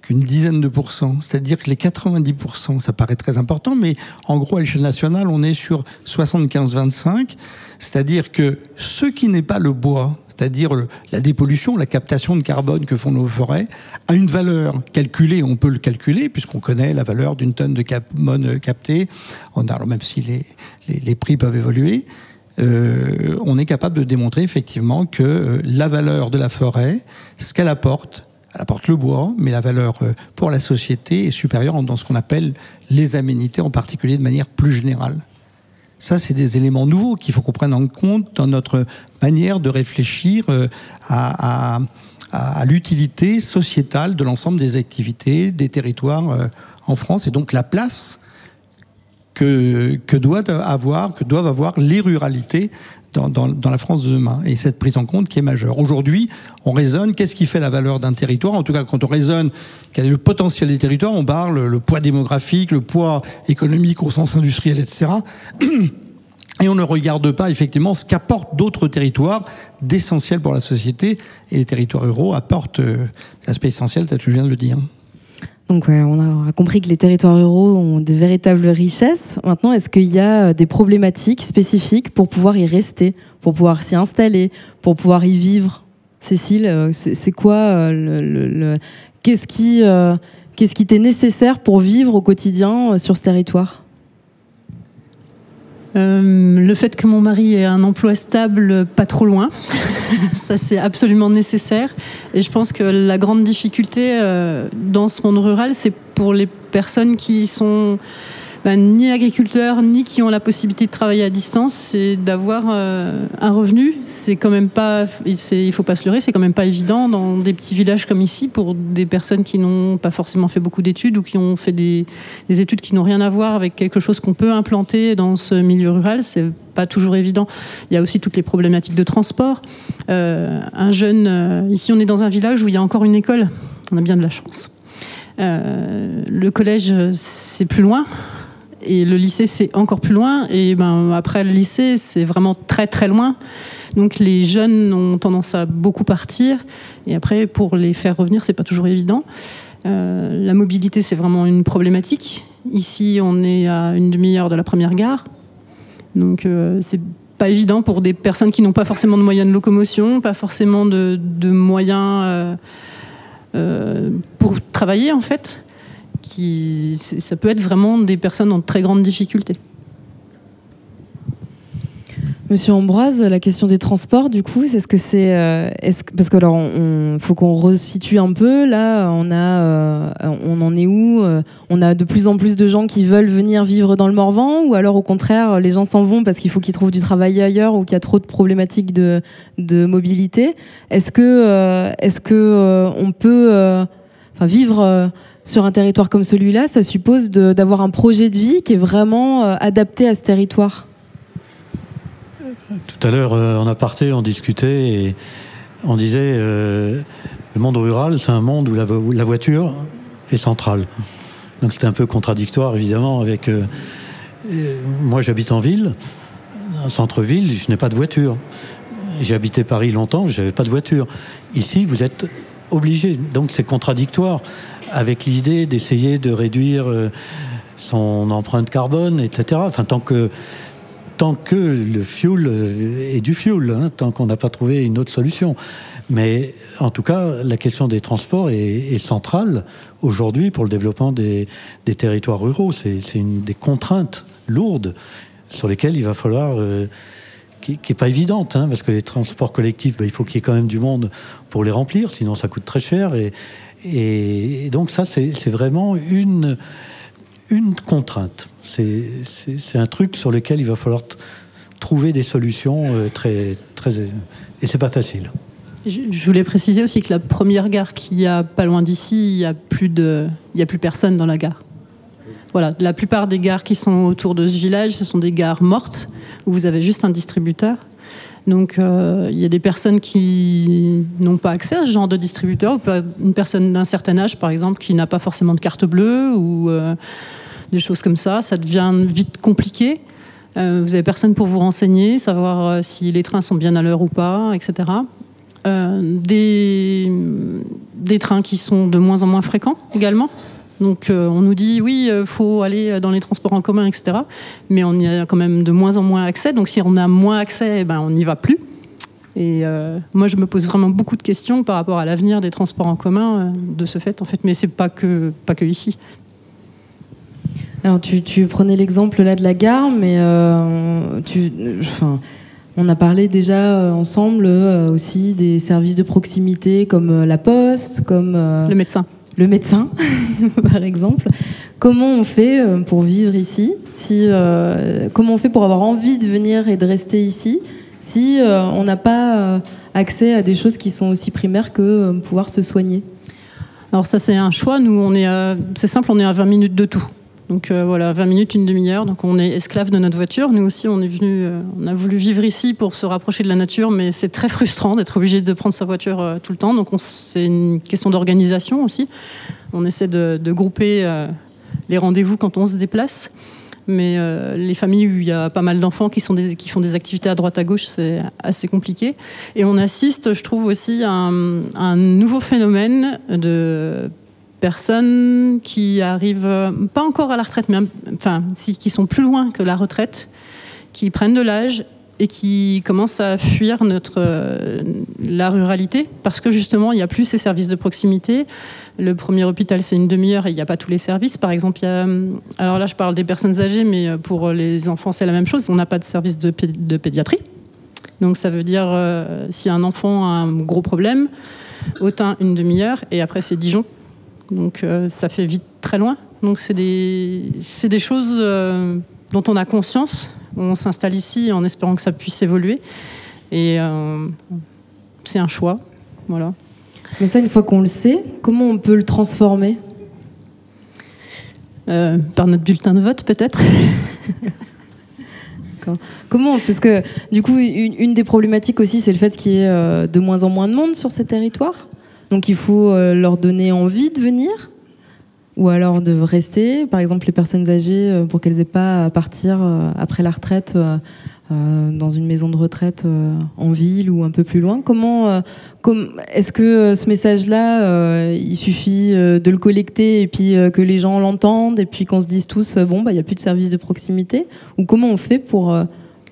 [0.00, 1.20] qu'une dizaine de pourcents.
[1.20, 3.94] C'est-à-dire que les 90%, ça paraît très important, mais
[4.26, 7.36] en gros, à l'échelle nationale, on est sur 75-25.
[7.78, 10.70] C'est-à-dire que ce qui n'est pas le bois, c'est-à-dire
[11.12, 13.68] la dépollution, la captation de carbone que font nos forêts,
[14.08, 17.82] a une valeur calculée, on peut le calculer, puisqu'on connaît la valeur d'une tonne de
[17.82, 19.08] carbone captée,
[19.56, 20.44] même si
[20.88, 22.06] les prix peuvent évoluer,
[22.58, 27.00] euh, on est capable de démontrer effectivement que euh, la valeur de la forêt,
[27.38, 31.30] ce qu'elle apporte, elle apporte le bois, mais la valeur euh, pour la société est
[31.30, 32.52] supérieure dans ce qu'on appelle
[32.90, 35.16] les aménités, en particulier de manière plus générale.
[35.98, 38.84] Ça, c'est des éléments nouveaux qu'il faut qu'on prenne en compte dans notre
[39.22, 40.44] manière de réfléchir
[41.08, 41.78] à,
[42.32, 46.50] à l'utilité sociétale de l'ensemble des activités, des territoires
[46.88, 48.18] en France, et donc la place
[49.34, 52.70] que, doivent avoir, que doivent avoir les ruralités
[53.12, 54.40] dans, dans, la France de demain.
[54.46, 55.78] Et cette prise en compte qui est majeure.
[55.78, 56.28] Aujourd'hui,
[56.64, 59.50] on raisonne, qu'est-ce qui fait la valeur d'un territoire En tout cas, quand on raisonne,
[59.92, 64.10] quel est le potentiel des territoires On parle le poids démographique, le poids économique au
[64.10, 65.08] sens industriel, etc.
[66.60, 69.42] Et on ne regarde pas effectivement ce qu'apportent d'autres territoires
[69.80, 71.18] d'essentiel pour la société.
[71.50, 73.06] Et les territoires ruraux apportent euh,
[73.46, 74.78] l'aspect essentiel, je viens de le dire.
[75.68, 79.38] Donc on a compris que les territoires ruraux ont de véritables richesses.
[79.44, 83.82] Maintenant, est-ce qu'il y a euh, des problématiques spécifiques pour pouvoir y rester, pour pouvoir
[83.82, 84.50] s'y installer,
[84.82, 85.84] pour pouvoir y vivre?
[86.20, 88.78] Cécile, euh, c'est quoi euh, le,
[89.22, 89.82] qu'est-ce qui
[90.56, 93.82] qu'est-ce qui t'est nécessaire pour vivre au quotidien sur ce territoire?
[95.94, 99.50] Euh, le fait que mon mari ait un emploi stable pas trop loin,
[100.34, 101.92] ça c'est absolument nécessaire.
[102.34, 106.46] Et je pense que la grande difficulté euh, dans ce monde rural, c'est pour les
[106.46, 107.98] personnes qui sont
[108.64, 113.26] ben, ni agriculteurs, ni qui ont la possibilité de travailler à distance, c'est d'avoir euh,
[113.40, 113.96] un revenu.
[114.04, 117.36] C'est quand même pas, il faut pas se leurrer, c'est quand même pas évident dans
[117.36, 121.16] des petits villages comme ici pour des personnes qui n'ont pas forcément fait beaucoup d'études
[121.16, 122.06] ou qui ont fait des,
[122.48, 125.54] des études qui n'ont rien à voir avec quelque chose qu'on peut implanter dans ce
[125.54, 126.22] milieu rural.
[126.22, 126.44] C'est
[126.74, 127.46] pas toujours évident.
[127.90, 129.62] Il y a aussi toutes les problématiques de transport.
[130.10, 133.04] Euh, un jeune, euh, ici on est dans un village où il y a encore
[133.04, 133.48] une école.
[133.90, 134.70] On a bien de la chance.
[135.38, 138.06] Euh, le collège, c'est plus loin.
[138.84, 140.46] Et le lycée, c'est encore plus loin.
[140.48, 143.36] Et ben, après le lycée, c'est vraiment très très loin.
[143.96, 146.58] Donc les jeunes ont tendance à beaucoup partir.
[147.06, 149.24] Et après, pour les faire revenir, c'est pas toujours évident.
[149.84, 152.46] Euh, la mobilité, c'est vraiment une problématique.
[152.70, 155.24] Ici, on est à une demi-heure de la première gare.
[156.14, 157.00] Donc euh, c'est
[157.38, 160.86] pas évident pour des personnes qui n'ont pas forcément de moyens de locomotion, pas forcément
[160.86, 162.56] de, moyens
[163.54, 165.62] euh, pour travailler en fait
[166.22, 169.56] qui, ça peut être vraiment des personnes en très grande difficulté.
[172.52, 176.28] Monsieur Ambroise, la question des transports, du coup, c'est ce que c'est, euh, est-ce parce
[176.28, 176.60] que alors,
[177.18, 178.68] faut qu'on resitue un peu.
[178.68, 180.12] Là, on a, euh,
[180.44, 183.30] on en est où euh, On a de plus en plus de gens qui veulent
[183.30, 186.50] venir vivre dans le Morvan, ou alors au contraire, les gens s'en vont parce qu'il
[186.50, 189.22] faut qu'ils trouvent du travail ailleurs ou qu'il y a trop de problématiques de,
[189.86, 190.54] mobilité.
[190.90, 193.86] Est-ce que, est-ce que on peut,
[194.42, 195.10] vivre
[195.44, 199.44] sur un territoire comme celui-là, ça suppose d'avoir un projet de vie qui est vraiment
[199.44, 200.86] euh, adapté à ce territoire.
[202.38, 205.16] Tout à l'heure, euh, en aparté, on discutait et
[205.84, 207.00] on disait euh,
[207.54, 209.74] le monde rural, c'est un monde où la, voiture
[210.30, 210.84] est centrale.
[211.60, 213.50] Donc c'était un peu contradictoire, évidemment, avec.
[215.00, 215.94] moi, j'habite en ville,
[216.84, 218.36] en centre-ville, je n'ai pas de voiture.
[219.20, 221.06] J'ai habité Paris longtemps, je n'avais pas de voiture.
[221.54, 222.26] Ici, vous êtes
[222.72, 223.16] obligé.
[223.16, 224.42] Donc c'est contradictoire
[224.92, 227.08] avec l'idée d'essayer de réduire euh,
[227.76, 229.60] son empreinte carbone, etc.
[229.64, 230.30] Enfin, tant que,
[231.16, 232.46] tant que le fuel
[232.98, 235.56] est du fuel, hein, tant qu'on n'a pas trouvé une autre solution.
[236.10, 239.64] Mais en tout cas, la question des transports est, centrale
[240.02, 241.48] aujourd'hui pour le développement des,
[241.96, 242.72] territoires ruraux.
[242.72, 244.94] C'est une des contraintes lourdes
[245.48, 246.58] sur lesquelles il va falloir...
[246.58, 246.86] Euh,
[247.62, 250.38] qui n'est pas évidente, hein, parce que les transports collectifs, ben, il faut qu'il y
[250.38, 251.12] ait quand même du monde
[251.48, 253.14] pour les remplir, sinon ça coûte très cher.
[253.14, 253.32] Et,
[253.84, 256.56] et donc ça, c'est vraiment une,
[257.50, 258.48] une contrainte.
[258.62, 261.02] C'est un truc sur lequel il va falloir
[261.80, 263.98] trouver des solutions euh, très, très
[264.62, 265.30] et c'est pas facile.
[265.84, 269.38] Je voulais préciser aussi que la première gare qu'il y a pas loin d'ici, il
[269.38, 271.60] y a plus de, a plus personne dans la gare.
[272.52, 275.62] Voilà, la plupart des gares qui sont autour de ce village, ce sont des gares
[275.62, 276.08] mortes
[276.46, 277.76] où vous avez juste un distributeur
[278.46, 282.16] donc euh, il y a des personnes qui n'ont pas accès à ce genre de
[282.16, 282.78] distributeur,
[283.22, 286.68] une personne d'un certain âge par exemple qui n'a pas forcément de carte bleue ou
[286.68, 286.92] euh,
[287.70, 290.00] des choses comme ça, ça devient vite compliqué.
[290.56, 294.02] Euh, vous avez personne pour vous renseigner, savoir si les trains sont bien à l'heure
[294.02, 294.88] ou pas, etc.
[295.64, 297.10] des,
[297.94, 300.28] des trains qui sont de moins en moins fréquents également.
[300.82, 303.86] Donc euh, on nous dit oui, il euh, faut aller dans les transports en commun,
[303.86, 304.18] etc.
[304.68, 306.52] Mais on y a quand même de moins en moins accès.
[306.52, 308.58] Donc si on a moins accès, eh ben, on n'y va plus.
[309.34, 312.50] Et euh, moi, je me pose vraiment beaucoup de questions par rapport à l'avenir des
[312.50, 314.40] transports en commun de ce fait, en fait.
[314.44, 315.96] Mais c'est pas que pas que ici.
[317.84, 320.18] Alors, tu, prenais l'exemple là de la gare, mais
[321.24, 322.20] tu, enfin,
[322.76, 328.74] on a parlé déjà ensemble aussi des services de proximité comme la poste, comme le
[328.74, 329.88] médecin le médecin,
[330.72, 331.26] par exemple.
[331.78, 336.18] Comment on fait euh, pour vivre ici si, euh, Comment on fait pour avoir envie
[336.18, 337.60] de venir et de rester ici
[338.00, 339.60] si euh, on n'a pas
[339.94, 343.02] accès à des choses qui sont aussi primaires que pouvoir se soigner?
[343.92, 344.80] Alors ça c'est un choix.
[344.80, 345.26] Nous on est,
[345.74, 347.04] c'est simple, on est à 20 minutes de tout.
[347.52, 349.04] Donc euh, voilà, 20 minutes, une demi-heure.
[349.04, 350.48] Donc on est esclave de notre voiture.
[350.48, 353.48] Nous aussi, on est venu, euh, on a voulu vivre ici pour se rapprocher de
[353.48, 356.56] la nature, mais c'est très frustrant d'être obligé de prendre sa voiture euh, tout le
[356.56, 356.72] temps.
[356.72, 359.06] Donc c'est une question d'organisation aussi.
[359.74, 361.06] On essaie de, grouper
[361.90, 363.30] les rendez-vous quand on se déplace.
[363.86, 364.16] Mais
[364.56, 366.22] les familles où il y a pas mal d'enfants qui,
[366.56, 369.16] qui font des activités à droite à gauche, c'est assez compliqué.
[369.56, 374.10] Et on assiste, je trouve aussi, à un nouveau phénomène de
[374.62, 377.78] personnes qui arrivent, euh, pas encore à la retraite, mais
[378.14, 378.44] enfin,
[378.78, 380.28] qui sont plus loin que la retraite,
[380.92, 381.84] qui prennent de l'âge
[382.20, 384.82] et qui commencent à fuir notre, euh,
[385.20, 388.46] la ruralité parce que justement, il n'y a plus ces services de proximité.
[389.00, 391.36] Le premier hôpital, c'est une demi-heure et il n'y a pas tous les services.
[391.36, 392.06] Par exemple, il y a,
[392.58, 395.68] alors là, je parle des personnes âgées, mais pour les enfants, c'est la même chose.
[395.70, 397.40] On n'a pas de service de, pédiatrie.
[398.20, 401.28] Donc, ça veut dire, euh, si un enfant a un gros problème,
[402.00, 403.84] autant une demi-heure et après, c'est Dijon
[404.50, 406.16] donc euh, ça fait vite très loin.
[406.42, 407.52] Donc c'est des,
[407.84, 408.98] des choses euh,
[409.30, 410.30] dont on a conscience.
[410.56, 412.80] On s'installe ici en espérant que ça puisse évoluer.
[413.50, 414.26] Et euh,
[415.24, 415.76] c'est un choix.
[416.28, 416.52] Voilà.
[417.20, 419.78] Mais ça, une fois qu'on le sait, comment on peut le transformer?
[421.88, 423.60] Euh, Par notre bulletin de vote, peut-être.
[426.28, 427.02] Comment Parce que
[427.32, 430.48] du coup, une, des problématiques aussi, c'est le fait qu'il y ait de moins en
[430.48, 431.88] moins de monde sur ces territoires?
[432.32, 434.70] Donc il faut euh, leur donner envie de venir
[435.58, 436.86] ou alors de rester.
[436.86, 439.60] Par exemple, les personnes âgées, euh, pour qu'elles aient pas à partir
[439.96, 440.76] après la retraite
[441.50, 443.06] dans une maison de retraite
[443.58, 444.80] en ville ou un peu plus loin.
[444.80, 445.42] Comment
[446.32, 451.78] est-ce que ce message-là, il suffit de le collecter et puis que les gens l'entendent
[451.78, 453.76] et puis qu'on se dise tous bon bah il y a plus de services de
[453.76, 454.46] proximité?
[454.78, 455.76] Ou comment on fait pour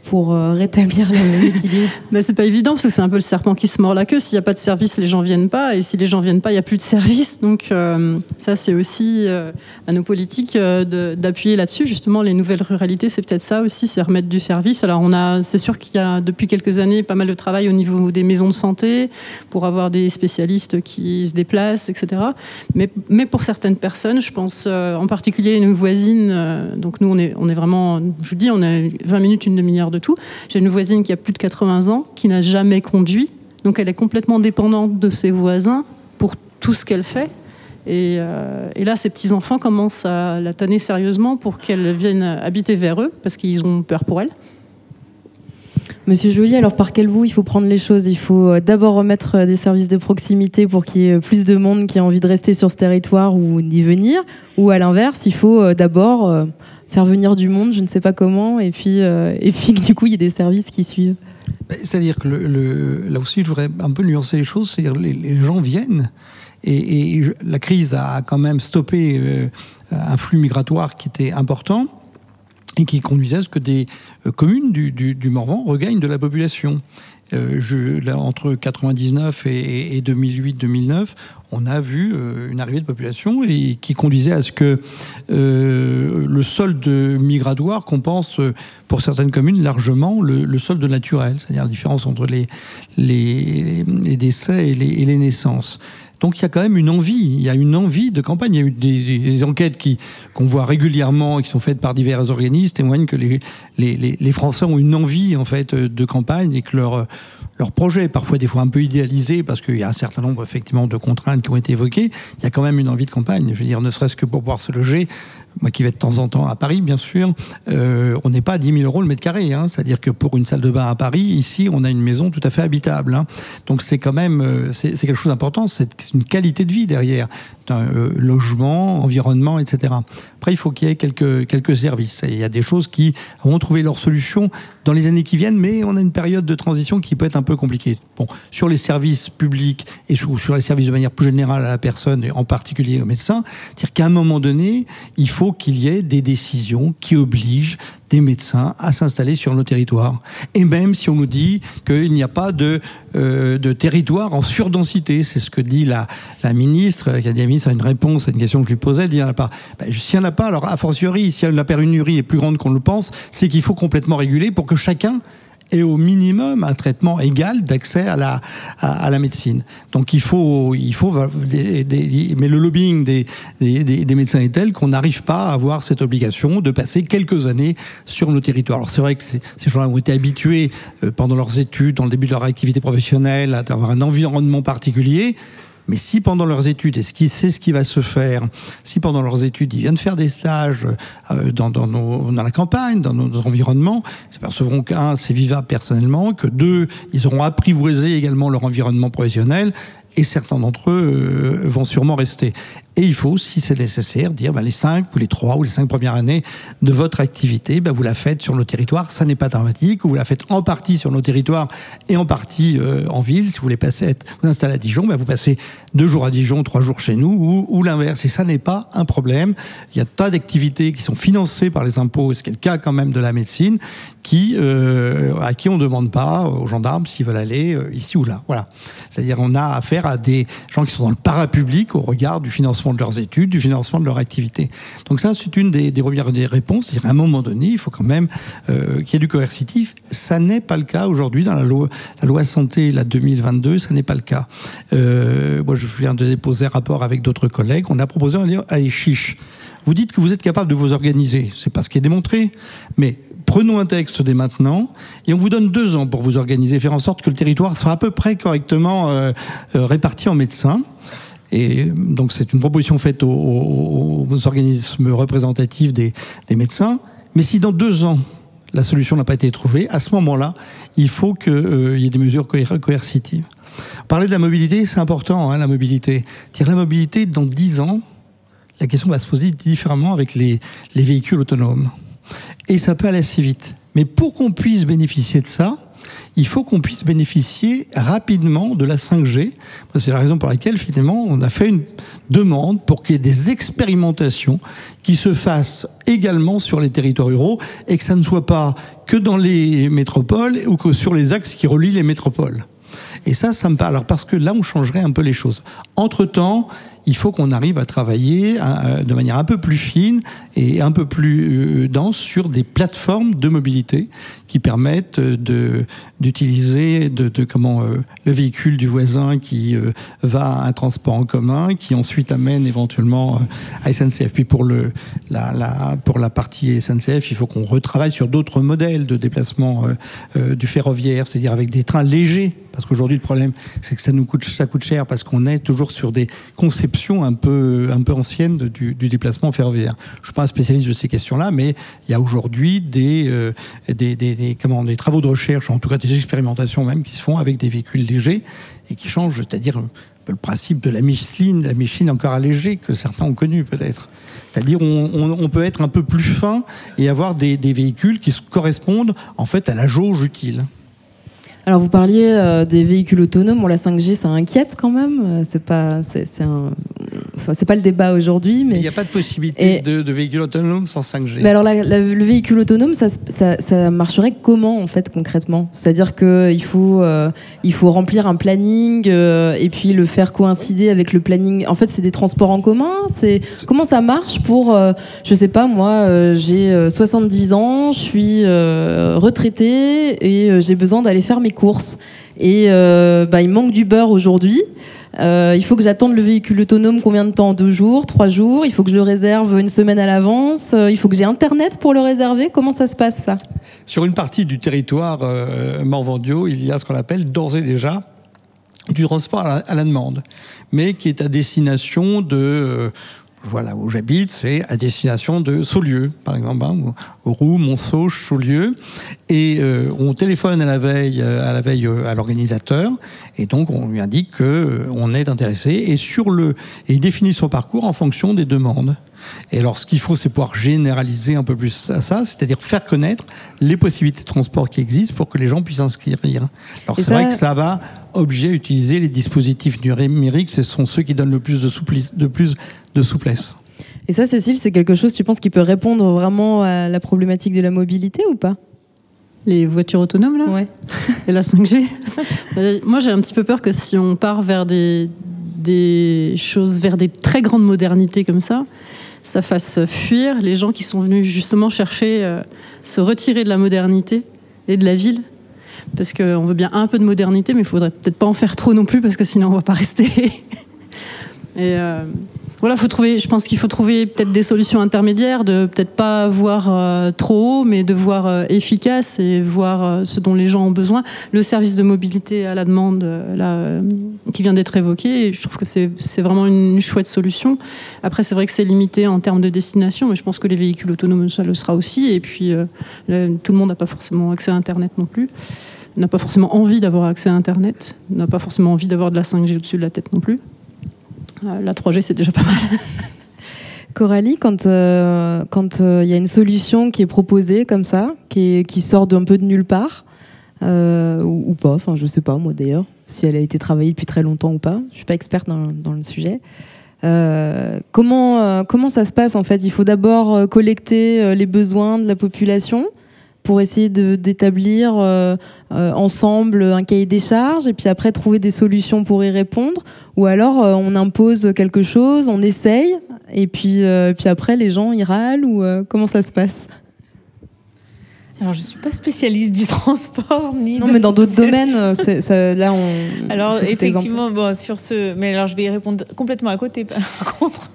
[0.05, 3.55] pour euh, rétablir l'équilibre Mais c'est pas évident parce que c'est un peu le serpent
[3.55, 4.21] qui se mord la queue.
[4.21, 6.41] S'il n'y a pas de service, les gens viennent pas, et si les gens viennent
[6.41, 7.41] pas, il n'y a plus de service.
[7.41, 9.53] Donc euh, ça, c'est aussi euh,
[9.87, 11.87] à nos politiques d'appuyer là-dessus.
[11.87, 14.85] Justement, les nouvelles ruralités, c'est peut-être ça aussi, c'est remettre du service.
[14.85, 17.69] Alors on a, c'est sûr qu'il y a depuis quelques années pas mal de travail
[17.69, 19.09] au niveau des maisons de santé
[19.51, 22.23] pour avoir des spécialistes qui se déplacent, etc.
[22.75, 26.75] Mais, mais pour certaines personnes, je pense en particulier une voisine.
[26.77, 29.57] donc nous, on est, on est vraiment, je vous dis, on a 20 minutes, une
[29.57, 30.14] demi-heure de tout.
[30.48, 33.31] J'ai une voisine qui a plus de 80 ans, qui n'a jamais conduit,
[33.64, 35.85] donc elle est complètement dépendante de ses voisins
[36.18, 37.31] pour tout ce qu'elle fait.
[37.87, 43.00] Et, euh, là, ses petits-enfants commencent à la tanner sérieusement pour qu'elle vienne habiter vers
[43.00, 44.29] eux, parce qu'ils ont peur pour elle.
[46.07, 48.07] Monsieur Joly, alors par quel bout il faut prendre les choses?
[48.07, 51.44] Il faut euh, d'abord remettre euh, des services de proximité pour qu'il y ait plus
[51.44, 54.22] de monde qui a envie de rester sur ce territoire ou d'y venir
[54.57, 56.46] Ou à l'inverse, il faut d'abord
[56.90, 59.94] faire venir du monde, je ne sais pas comment, et puis, euh, et puis du
[59.94, 61.14] coup, il y a des services qui suivent.
[61.85, 65.61] C'est-à-dire que là aussi, je voudrais un peu nuancer les choses, c'est-à-dire les, les gens
[65.61, 66.11] viennent,
[66.64, 69.48] et, la crise a quand même stoppé euh,
[69.90, 71.87] un flux migratoire qui était important
[72.81, 73.87] et qui conduisait à ce que des
[74.27, 76.81] euh, communes du, Morvan regagnent de la population.
[77.33, 81.11] Euh, entre 99 et, 2008-2009,
[81.53, 84.81] on a vu euh, une arrivée de population et qui conduisait à ce que
[85.29, 88.40] le solde migratoire compense
[88.88, 92.49] pour certaines communes largement le, solde naturel, c'est-à-dire la différence entre les,
[94.16, 95.79] décès et les naissances.
[96.20, 98.54] Donc il y a quand même une envie, il y a une envie de campagne.
[98.54, 99.98] Il y a eu des, enquêtes qui
[100.35, 103.40] qu'on voit régulièrement, qui sont faites par divers organismes, témoignent que les,
[103.78, 107.06] les, les, Français ont une envie en fait de campagne et que leur
[107.61, 110.42] leur projet, parfois des fois un peu idéalisé, parce qu'il y a un certain nombre
[110.42, 113.11] effectivement de contraintes qui ont été évoquées, il y a quand même une envie de
[113.11, 113.50] campagne.
[113.52, 115.09] Je veux dire, ne serait-ce que pour pouvoir se loger,
[115.61, 117.33] moi qui vais de temps en temps à Paris, bien sûr,
[117.69, 119.53] euh, on n'est pas à 10 000 euros le mètre carré.
[119.53, 119.69] Hein.
[119.69, 122.41] C'est-à-dire que pour une salle de bain à Paris, ici, on a une maison tout
[122.43, 123.15] à fait habitable.
[123.15, 123.27] Hein.
[123.67, 125.67] Donc c'est quand même, euh, c'est quelque chose d'important.
[125.67, 127.29] C'est une qualité de vie derrière,
[127.71, 129.95] euh, logement, environnement, etc.
[130.39, 132.23] Après, il faut qu'il y ait quelques quelques services.
[132.27, 134.51] il y a des choses qui vont trouver leur solution
[134.85, 137.37] dans les années qui viennent, mais on a une période de transition qui peut être
[137.37, 137.99] un peu compliquée.
[138.17, 141.69] Bon, sur les services publics et sur, sur les services de manière plus générale à
[141.69, 144.87] la personne, et en particulier aux médecins, c'est-à-dire qu'à un moment donné,
[145.17, 147.79] il faut faut qu'il y ait des décisions qui obligent
[148.11, 150.20] des médecins à s'installer sur nos territoires.
[150.53, 152.83] Et même si on nous dit qu'il n'y a pas de,
[153.16, 156.09] euh, de territoire en surdensité, c'est ce que dit la,
[156.42, 158.74] la ministre, qui a dit la ministre a une réponse à une question que je
[158.74, 159.48] lui posais, elle dit il n'y en a pas.
[159.79, 162.59] Ben, S'il n'y en a pas, alors a fortiori, si la pénurie est plus grande
[162.59, 165.22] qu'on le pense, c'est qu'il faut complètement réguler pour que chacun
[165.72, 168.40] et au minimum un traitement égal d'accès à la,
[168.78, 169.62] à, la médecine.
[169.92, 173.26] Donc il faut, il faut mais le lobbying des,
[173.61, 177.76] des, médecins est tel qu'on n'arrive pas à avoir cette obligation de passer quelques années
[178.06, 178.78] sur nos territoires.
[178.78, 180.70] Alors c'est vrai que ces gens-là ont été habitués
[181.04, 184.62] euh, pendant leurs études, dans le début de leur activité professionnelle, à avoir un environnement
[184.62, 185.37] particulier.
[185.88, 188.43] Mais si pendant leurs études, et c'est ce qui va se faire,
[188.85, 190.87] si pendant leurs études, ils viennent faire des stages
[191.31, 196.88] euh, dans la campagne, dans nos environnements, ils s'apercevront qu'un, c'est vivable personnellement, que deux,
[197.12, 199.73] ils auront apprivoisé également leur environnement professionnel,
[200.16, 202.53] et certains d'entre eux euh, vont sûrement rester.
[203.01, 205.71] Et il faut, si c'est nécessaire, dire bah, les cinq ou les trois ou les
[205.71, 206.43] cinq premières années
[206.83, 209.11] de votre activité, bah, vous la faites sur nos territoires.
[209.11, 210.05] Ça n'est pas dramatique.
[210.05, 211.69] Ou vous la faites en partie sur nos territoires
[212.11, 213.51] et en partie euh, en ville.
[213.51, 215.57] Si vous voulez passer, vous installer à Dijon, bah, vous passez
[215.95, 218.23] deux jours à Dijon, trois jours chez nous, ou, l'inverse.
[218.27, 219.55] Et ça n'est pas un problème.
[219.95, 222.59] Il y a tas d'activités qui sont financées par les impôts, ce qui est le
[222.59, 223.79] cas quand même de la médecine,
[224.33, 228.25] euh, à qui on ne demande pas aux gendarmes s'ils veulent aller euh, ici ou
[228.25, 228.42] là.
[228.46, 228.69] Voilà.
[229.09, 232.51] C'est-à-dire on a affaire à des gens qui sont dans le parapublic au regard du
[232.51, 234.71] financement de leurs études, du financement de leur activité.
[235.09, 236.87] Donc ça, c'est une des, des premières des réponses.
[236.87, 238.29] C'est-à-dire, à un moment donné, il faut quand même
[238.69, 239.95] euh, qu'il y ait du coercitif.
[240.11, 241.88] Ça n'est pas le cas aujourd'hui dans la loi,
[242.21, 244.47] la loi santé, la 2022, ça n'est pas le cas.
[244.93, 247.87] Euh, moi, je viens de déposer un rapport avec d'autres collègues.
[247.88, 249.37] On a proposé, on dire, allez, chiche.
[249.87, 251.51] Vous dites que vous êtes capable de vous organiser.
[251.57, 252.53] C'est pas ce qui est démontré.
[252.97, 253.17] Mais
[253.47, 254.93] prenons un texte dès maintenant
[255.27, 257.77] et on vous donne deux ans pour vous organiser, faire en sorte que le territoire
[257.77, 259.33] soit à peu près correctement euh,
[259.75, 260.81] réparti en médecins.
[261.53, 266.13] Et donc c'est une proposition faite aux, organismes représentatifs des,
[266.51, 267.01] médecins.
[267.35, 268.19] Mais si dans deux ans
[268.73, 270.55] la solution n'a pas été trouvée, à ce moment-là,
[270.96, 273.44] il faut qu'il y ait des mesures coer- coercitives.
[274.07, 276.25] Parler de la mobilité, c'est important, hein, la mobilité.
[276.53, 278.01] Dire la mobilité dans dix ans,
[278.79, 280.61] la question va se poser différemment avec les,
[280.94, 281.90] les véhicules autonomes.
[282.69, 283.75] Et ça peut aller assez vite.
[283.94, 285.77] Mais pour qu'on puisse bénéficier de ça,
[286.41, 289.53] il faut qu'on puisse bénéficier rapidement de la 5G.
[289.99, 291.83] C'est la raison pour laquelle, finalement, on a fait une
[292.31, 294.59] demande pour qu'il y ait des expérimentations
[295.03, 298.75] qui se fassent également sur les territoires ruraux et que ça ne soit pas
[299.07, 302.65] que dans les métropoles ou que sur les axes qui relient les métropoles.
[303.27, 303.97] Et ça, ça me parle.
[303.97, 305.63] Alors, parce que là, on changerait un peu les choses.
[305.97, 306.69] Entre-temps,
[307.07, 310.23] il faut qu'on arrive à travailler de manière un peu plus fine
[310.57, 314.09] et un peu plus euh, dense sur des plateformes de mobilité
[314.46, 315.85] qui permettent euh,
[316.21, 319.77] d'utiliser de, comment euh, le véhicule du voisin qui
[320.23, 323.40] va à un transport en commun, qui ensuite amène éventuellement
[323.85, 324.33] à SNCF.
[324.33, 324.92] Puis pour le
[325.31, 329.85] la, pour la partie SNCF, il faut qu'on retravaille sur d'autres modèles de déplacement
[330.37, 334.25] du ferroviaire, c'est-à-dire avec des trains légers parce qu'aujourd'hui le problème c'est que ça nous
[334.25, 336.29] coûte ça coûte cher parce qu'on est toujours sur des
[336.91, 339.95] conceptions un peu un peu anciennes de- du, déplacement ferroviaire.
[340.21, 341.75] Je suis pas un spécialiste de ces questions-là, mais
[342.09, 343.53] il y a aujourd'hui des, euh,
[343.88, 347.15] des, des, des- comment des travaux de recherche, en tout cas des expérimentations même qui
[347.15, 348.43] se font avec des véhicules légers
[348.91, 349.88] et qui changent, c'est-à-dire euh,
[350.29, 354.09] le principe de la Micheline, la Micheline encore allégée que certains ont connu peut-être.
[354.53, 356.65] C'est-à-dire on, peut être un peu plus fin
[356.99, 360.65] et avoir des, des véhicules qui correspondent en fait à la jauge utile.
[361.71, 365.62] Alors vous parliez euh, des véhicules autonomes, la 5G ça inquiète quand même, Euh, c'est
[365.62, 366.73] pas, c'est un-
[367.37, 370.02] enfin, c'est pas le débat aujourd'hui, Mais il n'y a pas de possibilité Et- de,
[370.02, 371.40] de véhicules autonomes sans 5G.
[371.42, 375.08] Mais alors, la- la- le véhicule autonome, ça, se- ça, ça marcherait comment en fait
[375.12, 375.68] concrètement?
[375.72, 377.31] C'est-à-dire qu'il faut, euh,
[377.64, 381.66] il faut remplir un planning euh, et puis le faire coïncider avec le planning.
[381.66, 382.92] En fait, c'est des transports en commun.
[383.10, 384.92] C'est comment ça marche pour, euh,
[385.24, 390.74] je sais pas moi, euh, j'ai euh, 70 ans, je suis euh, retraité et j'ai
[390.74, 391.98] besoin d'aller faire mes courses.
[392.42, 392.66] Et
[393.31, 394.62] bah, il manque du beurre aujourd'hui.
[395.19, 397.52] Euh, il faut que j'attende le véhicule autonome combien de temps?
[397.52, 398.65] Deux jours, trois jours?
[398.65, 400.73] Il faut que je le réserve une semaine à l'avance?
[400.73, 402.50] Euh, Il faut que j'ai Internet pour le réserver?
[402.52, 403.37] Comment ça se passe ça?
[403.87, 407.63] Sur une partie du territoire euh, Morvandio, il y a ce qu'on appelle d'ores et
[407.63, 408.04] déjà
[408.88, 410.23] du transport à la, demande,
[410.73, 412.90] mais qui est à destination de
[413.43, 416.77] voilà où j'habite, c'est à destination de Saulieu, par exemple, hein,
[417.25, 418.75] ou- Roux, Montsauche, Saulieu,
[419.29, 422.91] et euh, on téléphone à la veille, euh, à la veille euh, à l'organisateur,
[423.38, 426.51] et donc on lui indique que euh, on est intéressé, et sur le,
[426.88, 428.97] et il définit son parcours en fonction des demandes.
[429.52, 432.85] Et alors, ce qu'il faut, c'est pouvoir généraliser un peu plus à ça, c'est-à-dire faire
[432.85, 433.25] connaître
[433.60, 436.18] les possibilités de transport qui existent pour que les gens puissent s'inscrire.
[436.87, 437.81] Alors, c'est vrai ça- que ça va
[438.14, 442.14] obliger à utiliser les dispositifs numériques, ce sont ceux qui donnent le plus de, soupli-
[442.14, 442.54] de plus
[442.94, 443.54] de souplesse.
[444.08, 447.54] Et ça, Cécile, c'est quelque chose, tu penses, qui peut répondre vraiment à la problématique
[447.54, 448.56] de la mobilité ou pas?
[449.46, 450.44] Les voitures autonomes, là?
[450.46, 450.66] Ouais.
[451.29, 451.85] Et la 5G
[452.56, 455.08] Euh, Moi, j'ai un petit peu peur que si on part vers des,
[455.56, 458.64] des choses, vers des très grandes modernités comme ça,
[459.23, 462.42] ça fasse fuir les gens qui sont venus justement chercher, euh,
[462.83, 464.23] se retirer de la modernité
[464.68, 465.23] et de la ville.
[465.96, 468.56] Parce qu'on veut bien un peu de modernité, mais il faudrait peut-être pas en faire
[468.56, 470.06] trop non plus, parce que sinon on va pas rester.
[471.56, 472.04] Et euh,
[472.61, 476.29] voilà, faut trouver, je pense qu'il faut trouver peut-être des solutions intermédiaires, de peut-être pas
[476.29, 480.46] voir euh, trop haut, mais de voir euh, efficace et voir euh, ce dont les
[480.46, 481.02] gens ont besoin.
[481.33, 483.02] Le service de mobilité à la demande,
[483.35, 483.81] là,
[484.35, 487.56] qui vient d'être évoqué, je trouve que c'est vraiment une chouette solution.
[488.02, 490.56] Après, c'est vrai que c'est limité en termes de destination, mais je pense que les
[490.56, 492.13] véhicules autonomes, ça le sera aussi.
[492.13, 492.52] Et puis,
[493.08, 495.29] tout le monde n'a pas forcément accès à Internet non plus
[495.96, 499.23] n'a pas forcément envie d'avoir accès à Internet, n'a pas forcément envie d'avoir de la
[499.23, 500.37] 5G au-dessus de la tête non plus.
[501.45, 502.55] Euh, La 3G, c'est déjà pas mal.
[503.95, 508.15] Coralie, quand euh, quand euh, il y a une solution qui est proposée comme ça,
[508.29, 510.05] qui, qui sort d'un peu de nulle part,
[510.63, 513.91] euh, ou, ou pas, enfin je sais pas moi d'ailleurs, si elle a été travaillée
[513.91, 516.41] depuis très longtemps ou pas, je suis pas experte dans, dans le sujet.
[517.03, 519.65] Euh, comment euh, comment ça se passe en fait?
[519.65, 522.87] Il faut d'abord euh, collecter euh, les besoins de la population.
[523.43, 524.95] Pour essayer d'établir
[525.71, 529.83] ensemble un cahier des charges et puis après trouver des solutions pour y répondre
[530.17, 532.97] Ou alors on impose quelque chose, on essaye
[533.33, 533.83] et puis,
[534.17, 536.67] puis après les gens y râlent ou comment ça se passe?
[538.41, 540.79] Alors, je suis pas spécialiste du transport ni.
[540.79, 543.31] Non, mais dans d'autres domaines, ça, là, on.
[543.31, 546.99] Alors, effectivement, bon, sur ce, mais alors, je vais y répondre complètement à côté, par
[547.38, 547.71] contre.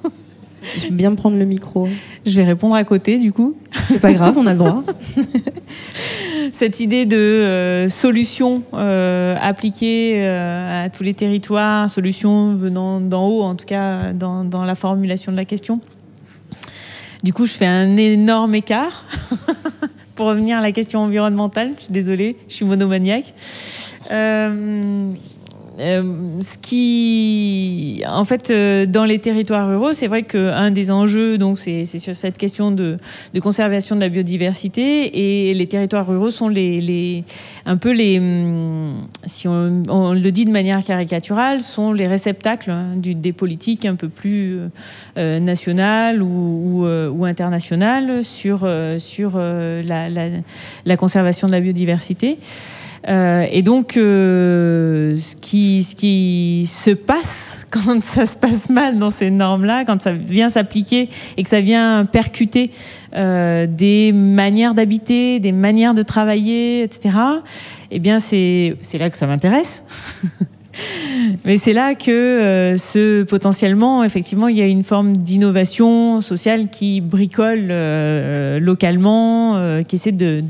[0.78, 1.88] Je vais bien prendre le micro.
[2.26, 3.55] Je vais répondre à côté, du coup.
[3.89, 4.84] C'est pas grave, on a le droit.
[6.53, 13.28] Cette idée de euh, solution euh, appliquée euh, à tous les territoires, solution venant d'en
[13.28, 15.80] haut, en tout cas dans, dans, la formulation de la question.
[17.24, 19.05] Du coup, je fais un énorme écart.
[20.16, 23.34] Pour revenir à la question environnementale, je suis désolée, je suis monomaniaque.
[25.80, 31.38] Euh, ce qui, en fait, euh, dans les territoires ruraux, c'est vrai qu'un des enjeux,
[31.38, 32.97] donc, c'est sur cette question de,
[33.41, 37.26] conservation de la biodiversité, et les territoires ruraux sont les,
[37.65, 42.93] un peu les, hum, si on, le dit de manière caricaturale, sont les réceptacles hein,
[42.95, 44.59] des politiques un peu plus
[45.17, 46.86] euh, nationales ou,
[47.26, 52.38] internationales sur la, conservation de la biodiversité.
[53.07, 58.97] Euh, et donc, euh, ce, qui, ce qui se passe quand ça se passe mal
[58.97, 62.71] dans ces normes-là, quand ça vient s'appliquer et que ça vient percuter
[63.15, 67.17] euh, des manières d'habiter, des manières de travailler, etc.,
[67.91, 69.83] eh bien, c'est là que ça m'intéresse.
[71.43, 76.69] Mais c'est là que euh, ce, potentiellement, effectivement, il y a une forme d'innovation sociale
[76.69, 80.43] qui bricole euh, localement, euh, qui essaie de,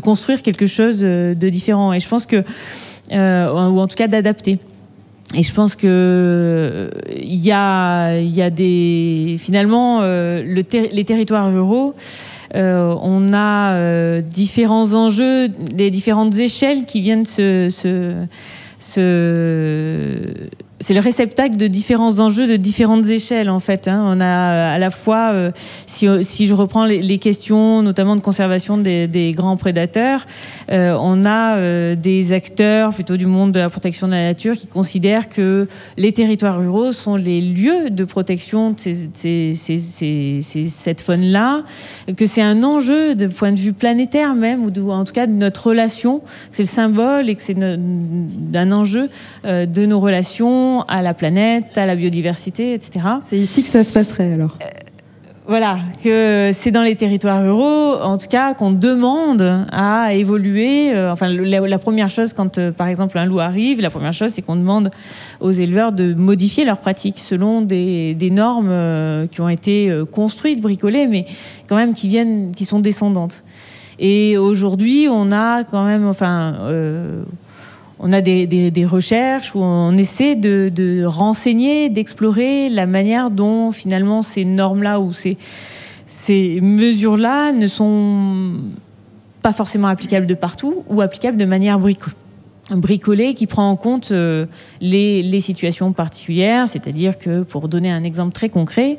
[0.00, 1.92] construire quelque chose de différent.
[1.92, 2.42] Et je pense que,
[3.10, 4.58] ou en tout cas d'adapter.
[5.34, 11.94] Et je pense que il y a, y a des finalement les territoires ruraux.
[12.54, 18.26] On a différents enjeux, des différentes échelles qui viennent se
[18.82, 20.50] ce
[20.82, 23.86] c'est le réceptacle de différents enjeux de différentes échelles en fait.
[23.86, 24.04] Hein.
[24.04, 28.76] On a à la fois, euh, si, si, je reprends les, questions notamment de conservation
[28.76, 30.26] des, grands prédateurs,
[30.72, 34.54] euh, on a euh, des acteurs plutôt du monde de la protection de la nature
[34.54, 39.54] qui considèrent que les territoires ruraux sont les lieux de protection de
[40.68, 41.62] cette faune-là,
[42.16, 45.32] que c'est un enjeu de point de vue planétaire même, ou, en tout cas de
[45.32, 49.08] notre relation, c'est le symbole et que c'est un enjeu
[49.44, 53.06] euh, de nos relations à la planète, à la biodiversité, etc.
[53.22, 54.66] C'est ici que ça se passerait alors euh,
[55.44, 60.94] voilà, que c'est dans les territoires ruraux, en tout cas, qu'on demande à évoluer.
[60.94, 64.30] Euh, enfin, la, première chose, quand euh, par exemple un loup arrive, la première chose,
[64.30, 64.90] c'est qu'on demande
[65.40, 68.72] aux éleveurs de modifier leurs pratiques selon des, des normes
[69.32, 71.26] qui ont été construites, bricolées, mais
[71.68, 73.42] quand même qui viennent, qui sont descendantes.
[73.98, 76.54] Et aujourd'hui, on a quand même, enfin,
[78.02, 84.44] on a des, recherches où on essaie de, renseigner, d'explorer la manière dont finalement ces
[84.44, 85.38] normes-là ou ces,
[86.60, 88.54] mesures-là ne sont
[89.40, 92.16] pas forcément applicables de partout ou applicables de manière bricolée
[92.76, 94.46] bricolé qui prend en compte euh,
[94.80, 98.98] les, situations particulières, c'est-à-dire que pour donner un exemple très concret,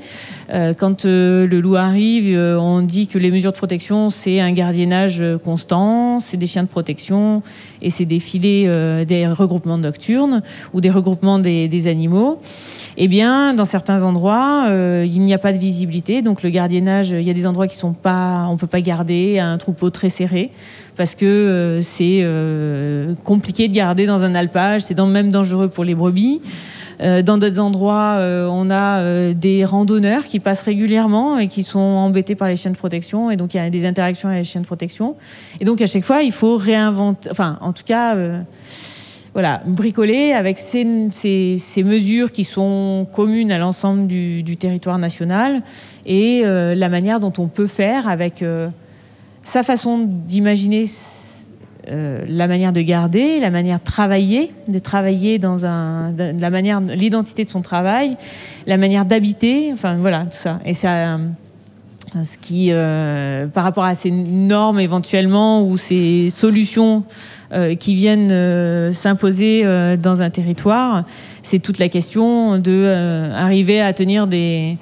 [0.49, 4.51] euh, quand euh, le loup arrive, on dit que les mesures de protection c'est un
[4.51, 7.43] gardiennage constant, c'est des chiens de protection
[7.81, 10.41] et c'est des filets, des regroupements nocturnes
[10.73, 12.39] ou des regroupements des, des animaux.
[12.97, 17.23] Eh bien, dans certains endroits, il n'y a pas de visibilité, donc le gardiennage, il
[17.23, 20.51] y a des endroits qui sont pas, on peut pas garder un troupeau très serré
[20.95, 23.15] parce que c'est euh,
[23.67, 26.41] de garder dans un alpage, c'est même dangereux pour les brebis.
[27.01, 32.35] Euh, dans d'autres endroits, on a des randonneurs qui passent régulièrement et qui sont embêtés
[32.35, 34.61] par les chiens de protection, et donc il y a des interactions avec les chiens
[34.61, 35.15] de protection.
[35.59, 38.15] Et donc à chaque fois, il faut réinventer, enfin en tout cas,
[39.33, 45.61] voilà, bricoler avec ces, mesures qui sont communes à l'ensemble du, territoire national
[46.05, 48.43] et la manière dont on peut faire avec
[49.43, 50.85] sa façon d'imaginer
[51.89, 56.79] euh, la manière de garder, la manière de travailler, de travailler dans un, la manière,
[56.79, 58.17] l'identité de son travail,
[58.67, 60.59] la manière d'habiter, enfin voilà tout ça.
[60.65, 61.17] Et ça,
[62.21, 67.03] ce qui, euh, par rapport à ces normes éventuellement ou ces solutions
[67.51, 71.05] euh, qui viennent euh, s'imposer euh, dans un territoire,
[71.41, 74.77] c'est toute la question de euh, arriver à tenir des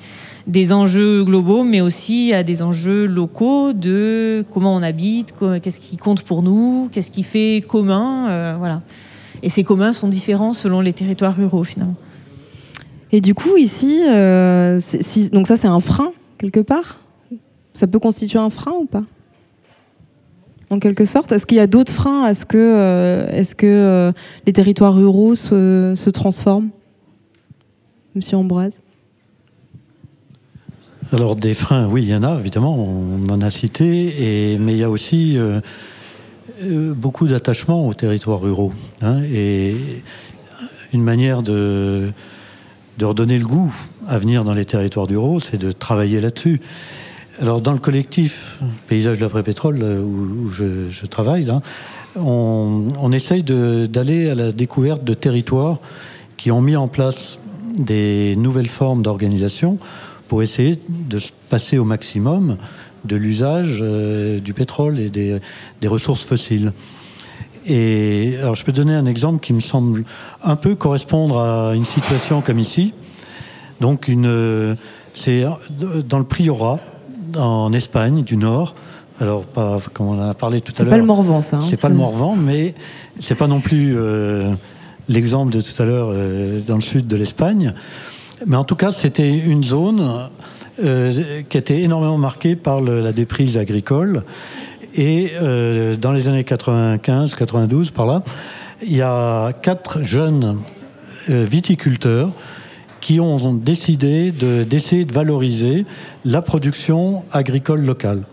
[0.48, 5.98] des enjeux globaux, mais aussi à des enjeux locaux de comment on habite, qu'est-ce qui
[5.98, 8.82] compte pour nous, qu'est-ce qui fait commun, euh, voilà.
[9.44, 11.96] Et ces communs sont différents selon les territoires ruraux finalement.
[13.12, 17.00] Et du coup ici, euh, si, donc ça c'est un frein quelque part?
[17.74, 19.04] Ça peut constituer un frein ou pas?
[20.70, 24.14] En quelque sorte Est-ce qu'il y a d'autres freins à ce que, est-ce que
[24.46, 26.70] les territoires ruraux se, se transforment?
[28.16, 28.82] Monsieur Ambroise
[31.14, 34.78] alors des freins, oui, il y en a, évidemment, on en a cité, mais il
[34.78, 35.60] y a aussi euh,
[36.64, 38.72] euh, beaucoup d'attachement aux territoires ruraux.
[39.02, 39.76] Hein, et
[40.94, 42.14] une manière de,
[43.02, 43.74] redonner le goût
[44.08, 46.62] à venir dans les territoires ruraux, c'est de travailler là-dessus.
[47.42, 51.52] Alors dans le collectif Paysage de l'après-pétrole, où, je, travaille,
[52.16, 55.80] on, on essaye d'aller à la découverte de territoires
[56.38, 57.40] qui ont mis en place
[57.78, 59.80] des nouvelles formes d'organisation
[60.32, 62.56] pour essayer de se passer au maximum
[63.04, 65.42] de l'usage euh, du pétrole et des,
[65.86, 66.72] ressources fossiles.
[67.66, 70.06] Et alors, je peux donner un exemple qui me semble
[70.42, 72.94] un peu correspondre à une situation comme ici.
[73.82, 74.78] Donc, une,
[75.12, 75.44] c'est
[76.08, 76.80] dans le Priorat,
[77.36, 78.76] en Espagne du Nord.
[79.20, 80.86] Alors, pas comme on en a parlé tout à l'heure.
[80.86, 81.58] C'est pas le Morvan, ça.
[81.58, 82.74] Hein, c'est pas le Morvan, mais
[83.20, 84.50] c'est pas non plus euh,
[85.10, 87.74] l'exemple de tout à l'heure euh, dans le sud de l'Espagne.
[88.48, 90.30] Mais en tout cas, c'était une zone
[90.84, 94.24] euh, qui était énormément marquée par la déprise agricole.
[94.96, 98.24] Et euh, dans les années 95-92, par là,
[98.82, 100.58] il y a quatre jeunes
[101.30, 102.32] euh, viticulteurs
[103.00, 105.86] qui ont décidé d'essayer de, valoriser
[106.26, 108.24] la production agricole locale.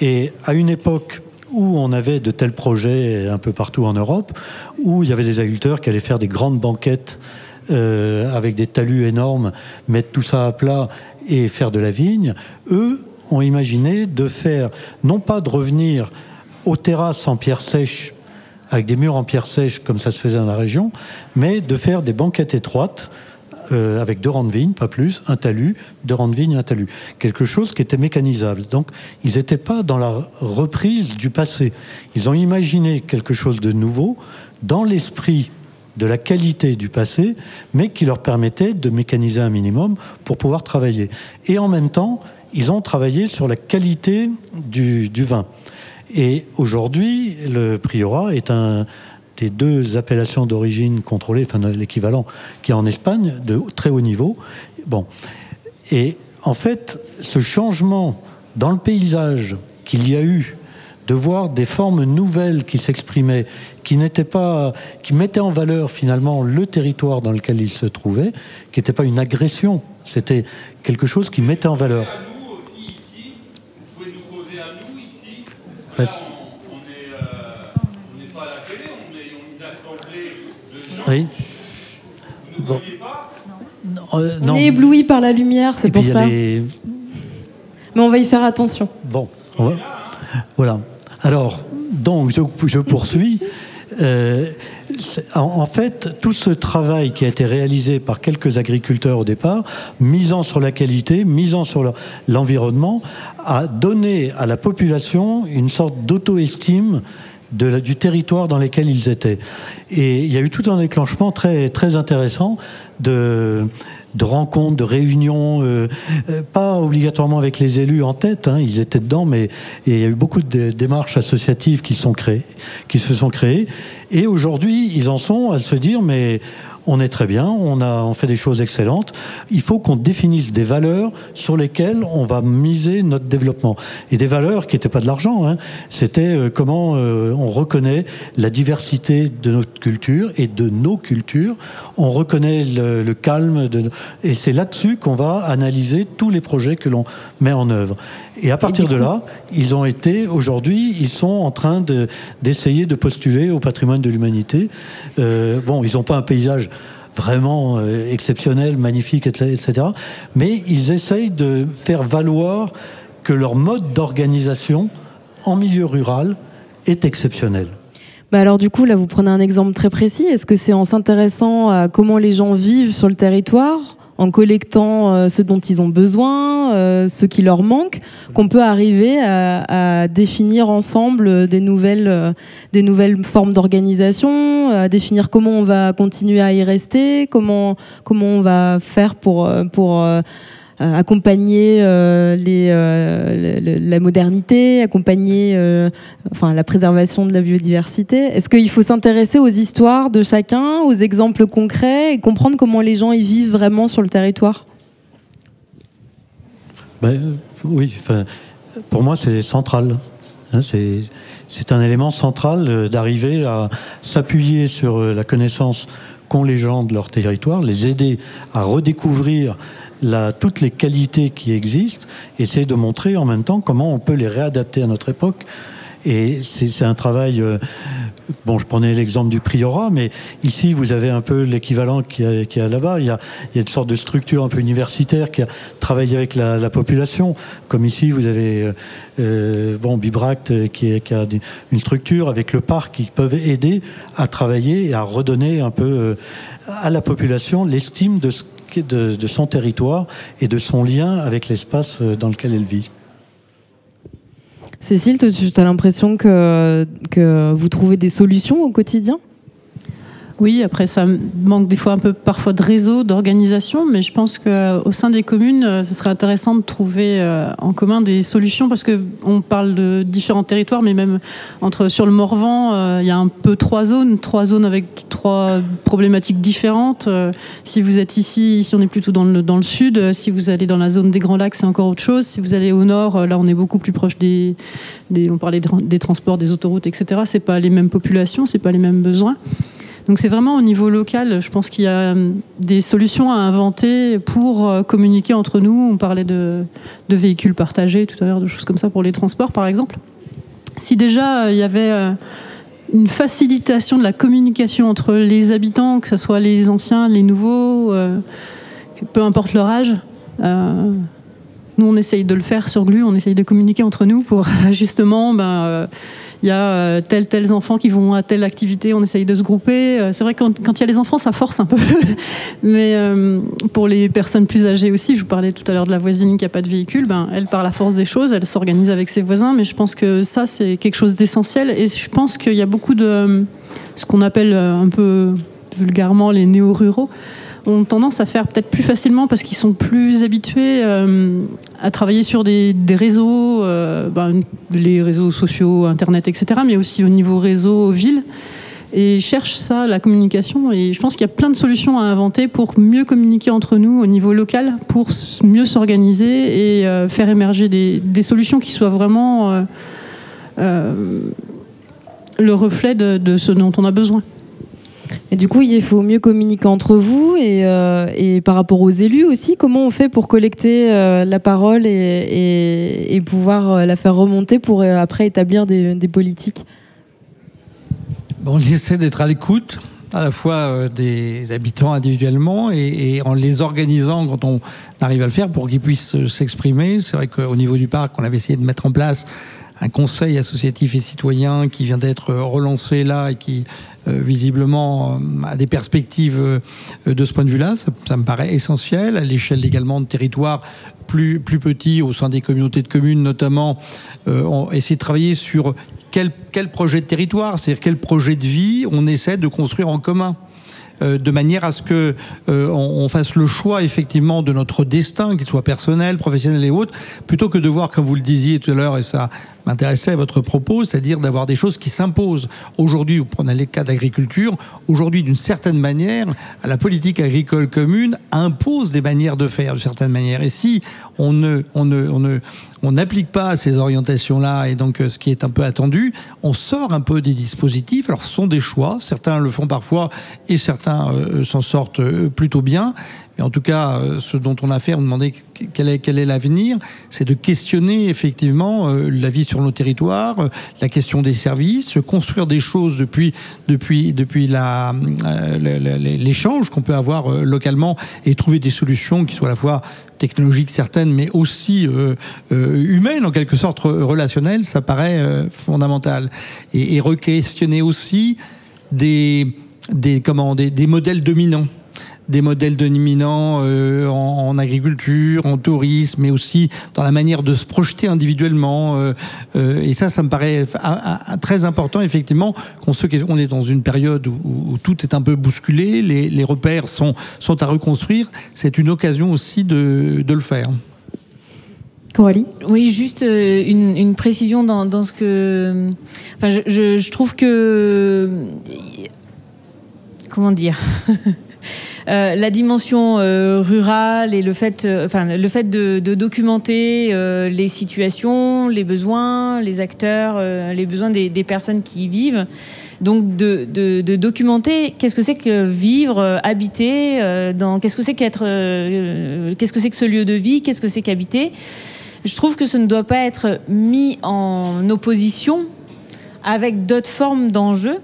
[0.00, 4.38] Et à une époque où on avait de tels projets un peu partout en Europe,
[4.82, 7.18] où il y avait des agriculteurs qui allaient faire des grandes banquettes
[7.70, 9.52] euh, avec des talus énormes,
[9.88, 10.88] mettre tout ça à plat
[11.28, 12.34] et faire de la vigne,
[12.70, 14.70] eux ont imaginé de faire,
[15.02, 16.10] non pas de revenir
[16.64, 18.14] aux terrasses en pierre sèche,
[18.70, 20.92] avec des murs en pierre sèche comme ça se faisait dans la région,
[21.34, 23.10] mais de faire des banquettes étroites
[23.72, 26.62] euh, avec deux rangs de vigne, pas plus, un talus, deux rangs de vigne, un
[26.62, 26.86] talus.
[27.18, 28.62] Quelque chose qui était mécanisable.
[28.70, 28.88] Donc,
[29.24, 31.72] ils n'étaient pas dans la reprise du passé.
[32.14, 34.16] Ils ont imaginé quelque chose de nouveau
[34.62, 35.50] dans l'esprit
[35.96, 37.36] de la qualité du passé,
[37.74, 41.10] mais qui leur permettait de mécaniser un minimum pour pouvoir travailler.
[41.46, 42.20] Et en même temps,
[42.52, 45.46] ils ont travaillé sur la qualité du, vin.
[46.14, 48.86] Et aujourd'hui, le Priorat est un
[49.36, 52.24] des deux appellations d'origine contrôlée, enfin l'équivalent
[52.62, 54.36] qui est en Espagne, de très haut niveau.
[54.86, 55.06] Bon.
[55.90, 58.22] Et en fait, ce changement
[58.56, 60.56] dans le paysage qu'il y a eu
[61.06, 63.46] de voir des formes nouvelles qui s'exprimaient,
[63.84, 68.32] qui n'étaient pas, qui mettaient en valeur finalement le territoire dans lequel ils se trouvaient,
[68.72, 70.44] qui n'était pas une agression, c'était
[70.82, 72.06] quelque chose qui mettait en valeur.
[75.98, 76.04] on n'est
[78.34, 80.28] pas à la télé, on est une assemblée
[80.72, 81.04] de gens.
[81.08, 81.26] Oui.
[82.58, 82.80] Bon.
[84.14, 86.26] Euh, on est ébloui par la lumière, c'est pour ça.
[86.26, 86.62] Mais
[87.94, 88.88] on va y faire attention.
[89.04, 89.28] Bon,
[90.56, 90.80] voilà.
[91.22, 93.40] Alors, donc, je, poursuis.
[94.00, 94.50] Euh,
[95.34, 99.64] en, fait, tout ce travail qui a été réalisé par quelques agriculteurs au départ,
[100.00, 101.92] misant sur la qualité, misant sur
[102.28, 103.00] l'environnement,
[103.38, 107.02] a donné à la population une sorte d'auto-estime
[107.56, 109.38] du territoire dans lequel ils étaient.
[109.90, 112.58] Et il y a eu tout un déclenchement très, très intéressant
[113.00, 113.66] de,
[114.20, 115.88] rencontres, de réunions, euh,
[116.28, 119.48] euh, pas obligatoirement avec les élus en tête, hein, ils étaient dedans, mais
[119.86, 122.44] il y a eu beaucoup de démarches associatives qui, sont créées,
[122.88, 123.66] qui se sont créées.
[124.10, 126.40] Et aujourd'hui, ils en sont à se dire, mais
[126.86, 129.12] on est très bien, on, a, on fait des choses excellentes.
[129.50, 133.76] Il faut qu'on définisse des valeurs sur lesquelles on va miser notre développement.
[134.10, 135.56] Et des valeurs qui n'étaient pas de l'argent, hein.
[135.90, 138.04] c'était euh, comment euh, on reconnaît
[138.36, 141.56] la diversité de notre culture et de nos cultures.
[141.96, 143.90] On reconnaît le, calme, de,
[144.22, 147.04] et c'est là-dessus qu'on va analyser tous les projets que l'on
[147.40, 147.96] met en œuvre.
[148.42, 149.22] Et à partir de là,
[149.52, 151.82] ils ont été, aujourd'hui, ils sont en train
[152.42, 154.68] d'essayer de, postuler au patrimoine de l'humanité.
[155.18, 156.70] Euh, bon, ils n'ont pas un paysage
[157.16, 159.88] vraiment euh, exceptionnel, magnifique, etc.
[160.34, 162.72] Mais ils essayent de faire valoir
[163.22, 164.88] que leur mode d'organisation
[165.44, 166.36] en milieu rural
[166.86, 167.66] est exceptionnel.
[168.32, 170.24] Bah alors du coup, là, vous prenez un exemple très précis.
[170.24, 175.14] Est-ce que c'est en s'intéressant à comment les gens vivent sur le territoire en collectant
[175.14, 178.00] euh, ce dont ils ont besoin, euh, ce qui leur manque,
[178.34, 182.32] qu'on peut arriver à, définir ensemble des nouvelles, euh,
[182.72, 188.26] des nouvelles formes d'organisation, à définir comment on va continuer à y rester, comment, comment
[188.26, 190.22] on va faire pour, pour euh,
[190.78, 195.58] accompagner euh, euh, la modernité, accompagner
[196.30, 200.92] enfin, la préservation de la biodiversité Est-ce qu'il faut s'intéresser aux histoires de chacun, aux
[200.92, 204.66] exemples concrets et comprendre comment les gens y vivent vraiment sur le territoire?
[207.02, 207.94] Ben, Oui,
[208.90, 209.96] pour moi c'est central.
[210.52, 210.60] Hein,
[211.48, 213.68] c'est un élément central euh, d'arriver à
[214.02, 215.86] s'appuyer sur euh, la connaissance
[216.28, 218.18] qu'ont les gens de leur territoire, les aider
[218.52, 219.56] à redécouvrir
[220.38, 222.06] toutes les qualités qui existent,
[222.38, 225.44] essayer de montrer en même temps comment on peut les réadapter à notre époque.
[226.06, 227.40] Et c'est un travail.
[227.40, 227.58] euh,
[228.44, 230.12] bon, je prenais l'exemple du priorat, mais
[230.44, 233.00] ici, vous avez un peu l'équivalent qu'il y a, là-bas.
[233.00, 233.18] Il y a,
[233.56, 235.48] une sorte de structure un peu universitaire qui a
[235.80, 237.34] travaillé avec la, la population.
[237.66, 238.72] Comme ici, vous avez euh,
[239.18, 241.26] euh, bon, Bibract qui, a
[241.72, 243.82] une structure avec le parc qui peuvent aider
[244.16, 246.16] à travailler et à redonner un peu
[246.68, 248.44] à la population l'estime de, ce
[248.82, 250.06] de, son territoire
[250.40, 252.90] et de son lien avec l'espace euh, dans lequel elle vit.
[254.80, 256.86] Cécile, tu as l'impression que
[257.54, 259.18] vous trouvez des solutions au quotidien?
[260.38, 261.06] Oui, après ça
[261.44, 265.22] manque des fois un peu parfois de réseau, d'organisation, mais je pense qu'au sein des
[265.22, 269.40] communes, euh, ce serait intéressant de trouver euh, en commun des solutions parce que on
[269.40, 271.20] parle de différents territoires, mais même
[271.62, 275.08] entre sur le Morvan, euh, il y a un peu trois zones, trois zones avec
[275.08, 277.08] trois problématiques différentes.
[277.08, 277.32] Euh,
[277.64, 279.96] Si vous êtes ici, ici on est plutôt dans le dans le sud.
[279.96, 282.26] Euh, Si vous allez dans la zone des Grands Lacs, c'est encore autre chose.
[282.26, 284.54] Si vous allez au nord, euh, là on est beaucoup plus proche des,
[285.30, 287.22] on parlait de- des transports, des autoroutes, etc.
[287.24, 289.36] C'est pas les mêmes populations, c'est pas les mêmes besoins.
[290.08, 292.30] Donc c'est vraiment au niveau local, je pense qu'il y a euh,
[292.60, 295.90] des solutions à inventer pour euh, communiquer entre nous.
[295.92, 296.64] On parlait de,
[297.08, 299.98] véhicules partagés tout à l'heure, de choses comme ça pour les transports par exemple.
[300.76, 301.90] Si déjà euh, il y avait
[302.92, 307.92] une facilitation de la communication entre les habitants, que ce soit les anciens, les nouveaux,
[309.12, 309.96] peu importe leur âge,
[310.38, 314.46] nous on essaye de le faire sur Glu, on essaye de communiquer entre nous pour
[314.70, 315.88] justement ben,
[316.46, 319.34] il y a euh, tels tels enfants qui vont à telle activité, on essaye de
[319.34, 319.98] se grouper.
[319.98, 321.76] Euh, C'est vrai que quand, il y a les enfants, ça force un peu.
[322.62, 323.40] Mais euh,
[323.72, 326.36] pour les personnes plus âgées aussi, je vous parlais tout à l'heure de la voisine
[326.36, 329.08] qui n'a pas de véhicule, ben, elle, par la force des choses, elle s'organise avec
[329.08, 329.54] ses voisins.
[329.54, 331.70] Mais je pense que ça, c'est quelque chose d'essentiel.
[331.70, 333.44] Et je pense qu'il y a beaucoup de
[333.96, 335.34] ce qu'on appelle un peu
[335.76, 337.10] vulgairement les néo-ruraux
[337.66, 341.42] ont tendance à faire peut-être plus facilement parce qu'ils sont plus habitués euh,
[341.80, 344.40] à travailler sur des, réseaux, euh, ben,
[344.72, 348.22] les réseaux sociaux, Internet, etc., mais aussi au niveau réseau, ville.
[348.92, 350.72] Et cherchent ça, la communication.
[350.72, 353.76] Et je pense qu'il y a plein de solutions à inventer pour mieux communiquer entre
[353.76, 355.08] nous au niveau local, pour
[355.42, 359.66] mieux s'organiser et euh, faire émerger des, solutions qui soient vraiment
[360.56, 364.22] le reflet de ce dont on a besoin.
[365.32, 369.24] Du coup, il faut mieux communiquer entre vous et, euh, et par rapport aux élus
[369.24, 369.56] aussi.
[369.56, 374.82] Comment on fait pour collecter euh, la parole et, pouvoir euh, la faire remonter pour
[374.82, 376.64] après établir des, politiques?
[378.46, 379.78] On essaie d'être à l'écoute
[380.12, 384.60] à la fois des habitants individuellement et, en les organisant quand on
[385.00, 387.00] arrive à le faire pour qu'ils puissent s'exprimer.
[387.00, 389.26] C'est vrai qu'au niveau du parc, on avait essayé de mettre en place
[389.80, 393.64] un conseil associatif et citoyen qui vient d'être relancé là et qui
[394.08, 396.60] euh, visiblement euh, a des perspectives euh,
[397.06, 397.76] de ce point de vue-là.
[397.76, 400.62] Ça, ça me paraît essentiel à l'échelle également de territoires
[401.06, 403.78] plus, plus petits au sein des communautés de communes notamment.
[404.28, 405.74] Euh, on essaie de travailler sur
[406.10, 409.98] quel, quel projet de territoire, c'est-à-dire quel projet de vie on essaie de construire en
[409.98, 410.36] commun.
[411.02, 412.14] Euh, de manière à ce que
[412.48, 416.70] euh, on, on fasse le choix effectivement de notre destin, qu'il soit personnel, professionnel et
[416.70, 419.28] autres, plutôt que de voir, comme vous le disiez tout à l'heure, et ça
[419.66, 422.48] m'intéressait votre propos, c'est-à-dire d'avoir des choses qui s'imposent.
[422.78, 424.56] Aujourd'hui, vous prenez les cas d'agriculture,
[424.88, 426.26] aujourd'hui, d'une certaine manière,
[426.64, 430.42] la politique agricole commune impose des manières de faire, d'une certaine manière.
[430.42, 430.82] Et si
[431.18, 432.40] on ne, on ne, on ne,
[432.82, 436.12] on n'applique pas ces orientations-là et donc euh, ce qui est un peu attendu,
[436.42, 438.08] on sort un peu des dispositifs.
[438.08, 438.98] Alors, ce sont des choix.
[439.00, 440.10] Certains le font parfois
[440.48, 442.94] et certains euh, s'en sortent euh, plutôt bien.
[443.36, 445.34] Mais en tout cas, ce dont on a fait, on demandait
[445.74, 446.78] quel est, l'avenir,
[447.10, 450.48] c'est de questionner effectivement la vie sur nos territoires, euh,
[450.80, 453.32] la question des services, construire des choses depuis,
[453.68, 454.94] depuis, depuis la,
[455.24, 455.58] euh,
[455.98, 459.82] l'échange qu'on peut avoir euh, localement et trouver des solutions qui soient à la fois
[460.18, 462.14] technologiques certaines, mais aussi euh,
[462.50, 466.30] euh, humaines en quelque sorte, re- relationnelles, ça paraît euh, fondamental.
[466.72, 468.36] Et, et re-questionner aussi
[468.92, 469.56] des,
[469.92, 471.66] des, comment, des, des modèles dominants
[472.28, 477.54] des modèles dominants euh, en, en agriculture, en tourisme, mais aussi dans la manière de
[477.54, 478.96] se projeter individuellement.
[478.96, 479.12] euh,
[479.54, 483.46] euh, et ça, ça me paraît a- a- très important, effectivement, qu'on se, on est
[483.46, 487.62] dans une période où, où tout est un peu bousculé, les, les repères sont, sont
[487.62, 488.28] à reconstruire.
[488.54, 490.68] C'est une occasion aussi de, de le faire.
[492.14, 492.46] Coralie?
[492.68, 495.90] Oui, juste euh, une, une précision dans, dans ce que.
[496.36, 498.46] Enfin, je, je- je trouve que.
[500.30, 500.78] Comment dire?
[502.08, 507.12] euh, la dimension euh, rurale et le fait, euh, enfin, le fait de, documenter
[507.50, 510.40] les situations, les besoins, les acteurs,
[510.72, 512.46] les besoins des, personnes qui y vivent.
[513.00, 517.20] Donc de, de, documenter qu'est-ce que c'est que vivre, habiter,
[517.54, 518.44] dans qu'est-ce que c'est qu'être,
[519.54, 521.52] qu'est-ce que c'est que ce lieu de vie, qu'est-ce que c'est qu'habiter.
[522.24, 525.66] Je trouve que ce ne doit pas être mis en opposition
[526.42, 527.98] avec d'autres formes d'enjeux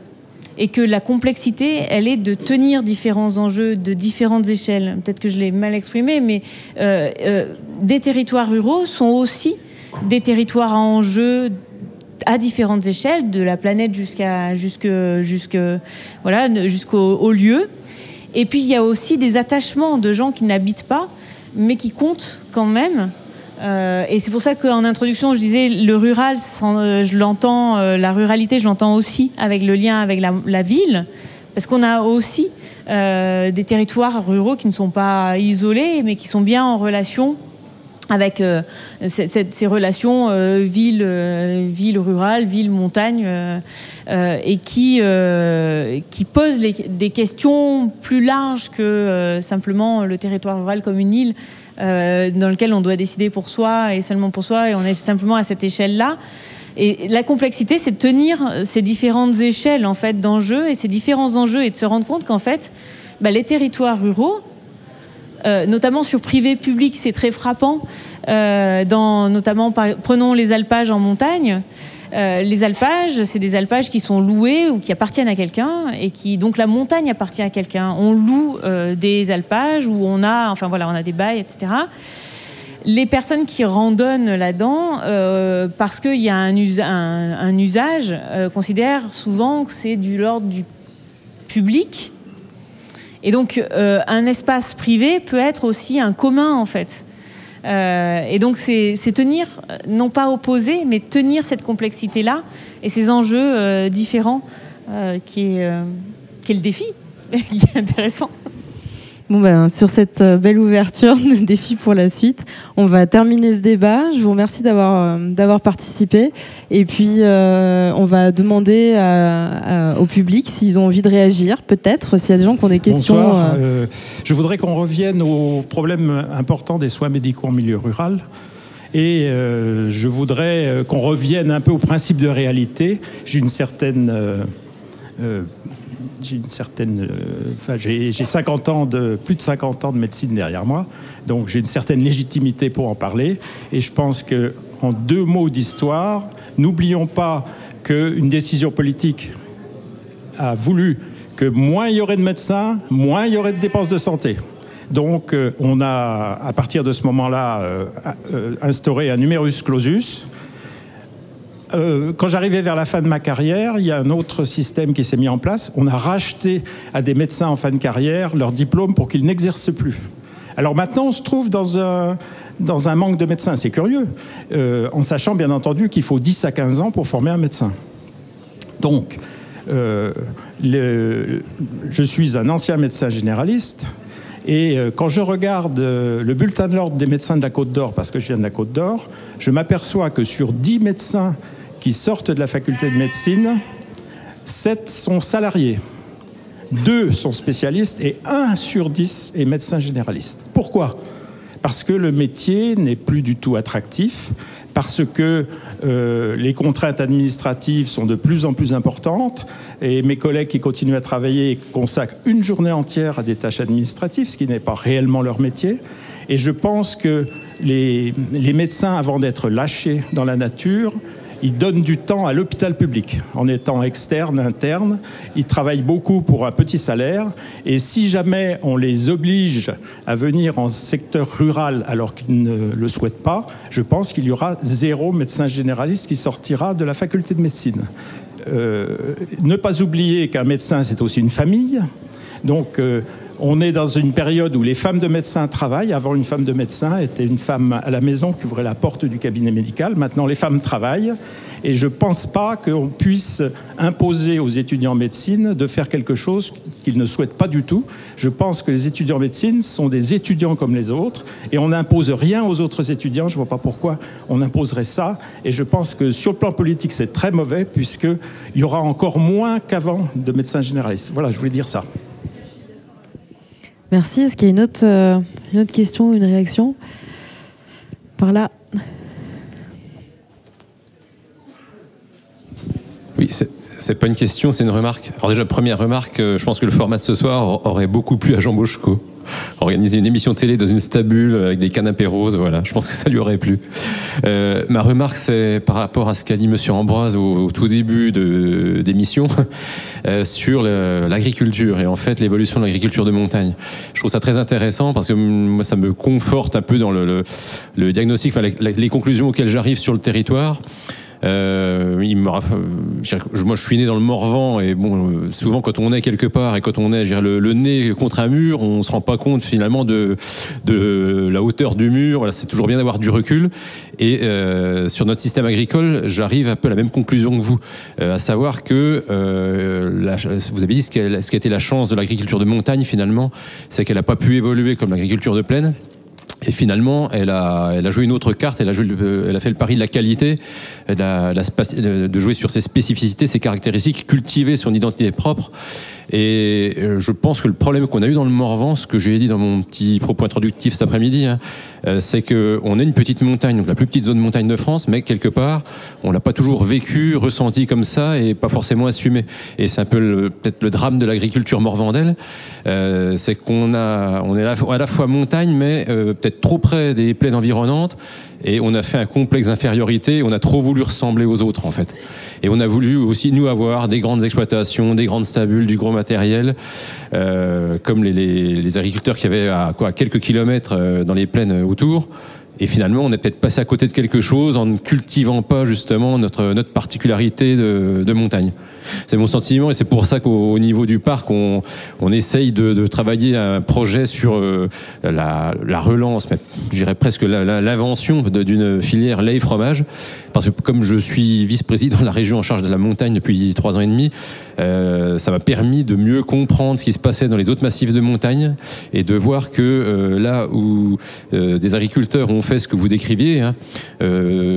[0.58, 4.98] et que la complexité, elle est de tenir différents enjeux de différentes échelles.
[5.02, 6.42] Peut-être que je l'ai mal exprimé, mais
[6.78, 9.56] euh, euh, des territoires ruraux sont aussi
[10.08, 11.50] des territoires à enjeux
[12.24, 14.88] à différentes échelles, de la planète jusqu'à jusque,
[15.22, 15.58] jusque,
[16.22, 17.68] voilà, jusqu'au au lieu.
[18.34, 21.08] Et puis il y a aussi des attachements de gens qui n'habitent pas,
[21.54, 23.10] mais qui comptent quand même.
[23.62, 27.96] Euh, et c'est pour ça qu'en introduction, je disais le rural, euh, je l'entends, euh,
[27.96, 31.06] la ruralité, je l'entends aussi avec le lien avec la, ville,
[31.54, 32.48] parce qu'on a aussi
[32.88, 37.36] des territoires ruraux qui ne sont pas isolés, mais qui sont bien en relation
[38.10, 38.42] avec
[39.06, 43.26] ces relations ville, euh, ville rurale, ville montagne,
[44.10, 45.00] et qui,
[46.32, 51.34] posent des questions plus larges que simplement le territoire rural comme une île
[51.80, 54.94] euh, dans lequel on doit décider pour soi et seulement pour soi, et on est
[54.94, 56.16] simplement à cette échelle-là.
[56.76, 61.36] Et la complexité, c'est de tenir ces différentes échelles en fait d'enjeux et ces différents
[61.36, 62.72] enjeux et de se rendre compte qu'en fait,
[63.20, 64.40] bah, les territoires ruraux,
[65.44, 67.80] euh, notamment sur privé-public, c'est très frappant.
[68.28, 71.62] Euh, dans, notamment, prenons les alpages en montagne.
[72.14, 76.10] Euh, les alpages, c'est des alpages qui sont loués ou qui appartiennent à quelqu'un et
[76.10, 77.94] qui donc la montagne appartient à quelqu'un.
[77.98, 78.58] On loue
[78.96, 81.72] des alpages où on a, enfin voilà, on a des bails, etc.
[82.84, 84.98] Les personnes qui randonnent là-dedans,
[85.78, 88.14] parce qu'il y a un, usa- un- un usage,
[88.52, 90.64] considèrent souvent que c'est du l'ordre du
[91.48, 92.12] public
[93.22, 97.04] et donc, euh, un espace privé peut être aussi un commun, en fait.
[97.64, 102.42] Euh, et donc, c'est tenir, euh, non pas opposer, mais tenir cette complexité-là
[102.82, 104.42] et ces enjeux différents
[105.24, 105.70] qui, est,
[106.44, 106.86] qui est le défi,
[107.32, 108.28] qui est intéressant.
[109.30, 112.44] Bon ben, sur cette euh, belle ouverture de défi pour la suite,
[112.76, 114.10] on va terminer ce débat.
[114.16, 116.32] Je vous remercie d'avoir euh, d'avoir participé
[116.70, 121.62] et puis euh, on va demander à- à- au public s'ils ont envie de réagir,
[121.62, 123.14] peut-être s'il y a des gens qui ont des questions.
[123.14, 123.54] Bonsoir.
[123.54, 123.86] euh, Euh,
[124.24, 128.18] je voudrais qu'on revienne au problème important des soins médicaux en milieu rural.
[128.94, 129.26] Et
[129.88, 133.00] je voudrais qu'on revienne un peu au principe de réalité.
[133.24, 134.12] J'ai une certaine.
[136.22, 137.00] J'ai une certaine.
[137.00, 139.18] euh, Enfin, j'ai j'ai 50 ans de.
[139.22, 140.86] plus de 50 ans de médecine derrière moi.
[141.26, 143.38] Donc j'ai une certaine légitimité pour en parler.
[143.72, 146.24] Et je pense que, en deux mots d'histoire,
[146.58, 147.44] n'oublions pas
[147.82, 149.32] qu'une décision politique
[150.38, 150.98] a voulu
[151.36, 154.36] que moins il y aurait de médecins, moins il y aurait de dépenses de santé.
[154.90, 157.86] Donc, euh, on a, à partir de ce moment-là, euh,
[158.60, 160.26] instauré un numerus clausus.
[161.74, 164.92] Euh, quand j'arrivais vers la fin de ma carrière, il y a un autre système
[164.92, 165.72] qui s'est mis en place.
[165.76, 166.62] On a racheté
[166.92, 169.98] à des médecins en fin de carrière leur diplôme pour qu'ils n'exercent plus.
[170.56, 172.18] Alors maintenant, on se trouve dans un,
[172.60, 173.56] dans un manque de médecins.
[173.56, 174.06] C'est curieux,
[174.52, 177.72] euh, en sachant bien entendu qu'il faut 10 à 15 ans pour former un médecin.
[178.80, 179.18] Donc,
[179.70, 180.12] euh,
[180.62, 183.86] je suis un ancien médecin généraliste.
[184.44, 188.10] Et quand je regarde le bulletin de l'ordre des médecins de la Côte d'Or, parce
[188.10, 189.08] que je viens de la Côte d'Or,
[189.38, 191.36] je m'aperçois que sur 10 médecins
[191.82, 193.58] qui sortent de la faculté de médecine,
[194.44, 195.80] 7 sont salariés,
[196.70, 200.46] 2 sont spécialistes et 1 sur 10 est médecin généraliste.
[200.54, 200.96] Pourquoi?
[201.60, 204.30] Parce que le métier n'est plus du tout attractif,
[204.74, 205.46] parce que
[205.82, 209.44] euh, les contraintes administratives sont de plus en plus importantes
[209.80, 214.28] et mes collègues qui continuent à travailler consacrent une journée entière à des tâches administratives,
[214.28, 215.80] ce qui n'est pas réellement leur métier.
[216.28, 217.26] Et je pense que
[217.60, 220.94] les, les médecins, avant d'être lâchés dans la nature,
[221.42, 223.20] ils donnent du temps à l'hôpital public.
[223.34, 224.98] En étant externe, interne,
[225.36, 227.26] ils travaillent beaucoup pour un petit salaire.
[227.66, 229.72] Et si jamais on les oblige
[230.06, 234.30] à venir en secteur rural alors qu'ils ne le souhaitent pas, je pense qu'il y
[234.30, 237.82] aura zéro médecin généraliste qui sortira de la faculté de médecine.
[238.48, 241.80] Euh, ne pas oublier qu'un médecin, c'est aussi une famille.
[242.44, 243.02] Donc, euh,
[243.44, 245.92] on est dans une période où les femmes de médecins travaillent.
[245.92, 249.04] Avant, une femme de médecin était une femme à la maison qui ouvrait la porte
[249.04, 249.96] du cabinet médical.
[249.96, 251.12] Maintenant, les femmes travaillent.
[251.64, 253.42] Et je ne pense pas qu'on puisse
[253.78, 256.52] imposer aux étudiants en médecine de faire quelque chose
[256.84, 257.84] qu'ils ne souhaitent pas du tout.
[258.16, 261.70] Je pense que les étudiants en médecine sont des étudiants comme les autres et on
[261.70, 263.26] n'impose rien aux autres étudiants.
[263.26, 265.18] Je ne vois pas pourquoi on imposerait ça.
[265.44, 268.18] Et je pense que sur le plan politique, c'est très mauvais puisqu'il
[268.54, 271.10] y aura encore moins qu'avant de médecins généralistes.
[271.12, 271.82] Voilà, je voulais dire ça.
[273.92, 274.22] Merci.
[274.22, 275.20] Est-ce qu'il y a une autre, euh,
[275.52, 276.74] une autre question, une réaction
[278.16, 278.50] Par là?
[283.18, 283.28] Oui,
[283.82, 285.12] c'est- pas une question, c'est une remarque.
[285.18, 288.16] Alors déjà, première remarque, euh, je pense que le format de ce soir aurait beaucoup
[288.16, 289.00] plu à Jean Boschko.
[289.60, 292.94] Organiser une émission télé dans une stabule avec des canapés roses, voilà, je pense que
[292.94, 293.60] ça lui aurait plu.
[294.24, 298.10] Euh, ma remarque, c'est par rapport à ce qu'a dit Monsieur Ambroise au, tout début
[298.10, 299.28] d'émission
[300.06, 303.54] euh, sur l'agriculture et en fait l'évolution de l'agriculture de montagne.
[303.94, 306.90] Je trouve ça très intéressant parce que hum, moi, ça me conforte un peu dans
[306.90, 307.22] le,
[307.92, 310.60] diagnostic, enfin, les conclusions auxquelles j'arrive sur le territoire.
[311.24, 315.60] Euh, il me euh, moi, je suis né dans le Morvan et bon, euh, souvent
[315.60, 318.60] quand on est quelque part et quand on est le, le nez contre un mur,
[318.62, 320.16] on se rend pas compte finalement de,
[320.64, 322.18] de la hauteur du mur.
[322.18, 323.50] Voilà, c'est toujours bien d'avoir du recul.
[323.98, 327.58] Et euh, sur notre système agricole, j'arrive un peu à la même conclusion que vous,
[328.00, 330.16] euh, à savoir que euh, la-
[330.52, 333.30] vous avez dit ce qui a, ce été la chance de l'agriculture de montagne finalement,
[333.70, 335.74] c'est qu'elle n'a pas pu évoluer comme l'agriculture de plaine.
[336.44, 338.60] Et finalement, elle a, elle a joué une autre carte.
[338.60, 340.38] Elle a, joué, le- elle a fait le pari de la qualité,
[340.88, 345.50] la- la spaci- de de jouer sur ses spécificités, ses caractéristiques, cultiver son identité propre.
[346.10, 348.98] Et euh, je pense que le problème qu'on a eu dans le Morvan, ce que
[348.98, 351.38] j'ai dit dans mon petit propos introductif cet après-midi, hein,
[351.86, 354.56] euh, c'est qu'on est une petite montagne, donc la plus petite zone de montagne de
[354.56, 355.62] France, mais quelque part,
[356.04, 359.24] on l'a pas toujours vécu, ressenti comme ça et pas forcément assumé.
[359.58, 362.16] Et c'est un peu peut-être le drame de l'agriculture morvandelle,
[362.66, 366.58] euh, c'est qu'on on est à la, à la fois montagne, mais euh, peut-être trop
[366.58, 367.96] près des plaines environnantes.
[368.44, 371.70] Et on a fait un complexe d'infériorité, on a trop voulu ressembler aux autres en
[371.70, 371.94] fait.
[372.42, 375.92] Et on a voulu aussi nous avoir des grandes exploitations, des grandes stabules, du gros
[375.92, 376.54] matériel,
[377.14, 381.26] euh, comme les, les- les agriculteurs qui avaient à quoi, quelques kilomètres euh, dans les
[381.26, 382.08] plaines autour.
[382.60, 385.64] Et finalement, on est peut-être passé à côté de quelque chose en ne cultivant pas
[385.64, 388.52] justement notre, notre particularité de, de montagne.
[389.06, 391.62] C'est mon sentiment et c'est pour ça qu'au au niveau du parc, on,
[392.12, 394.68] essaye de, travailler un projet sur euh,
[395.02, 396.38] la, la relance, mais
[396.70, 399.84] je dirais presque l'invention d'une filière lait et fromage.
[400.32, 403.52] Parce que comme je suis vice-président de la région en charge de la montagne depuis
[403.54, 404.10] trois ans et demi,
[404.60, 407.92] euh, ça m'a permis de mieux comprendre ce qui se passait dans les autres massifs
[407.92, 408.54] de montagne
[408.92, 410.98] et de voir que euh, là où
[411.32, 413.54] des agriculteurs ont fait ce que vous décriviez, hein,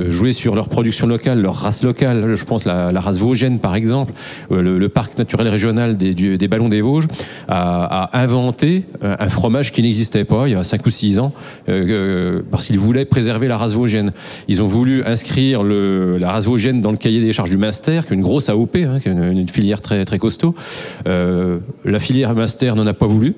[0.08, 3.76] jouer sur leur production locale, leur race locale, je pense la, la race vosgienne par
[3.76, 4.14] exemple,
[4.50, 7.08] le, le parc naturel régional des, des Ballons des Vosges
[7.48, 11.34] a, inventé euh, un fromage qui n'existait pas il y a 5 ou 6 ans
[11.70, 14.12] euh, euh, parce qu'ils voulaient préserver la race vosgienne.
[14.48, 18.06] Ils ont voulu inscrire le, la race vosgienne dans le cahier des charges du Master,
[18.06, 20.56] qui est une grosse AOP, hein, qui est une, filière très, très costaud.
[21.08, 23.36] Euh, la filière Master n'en a pas voulu.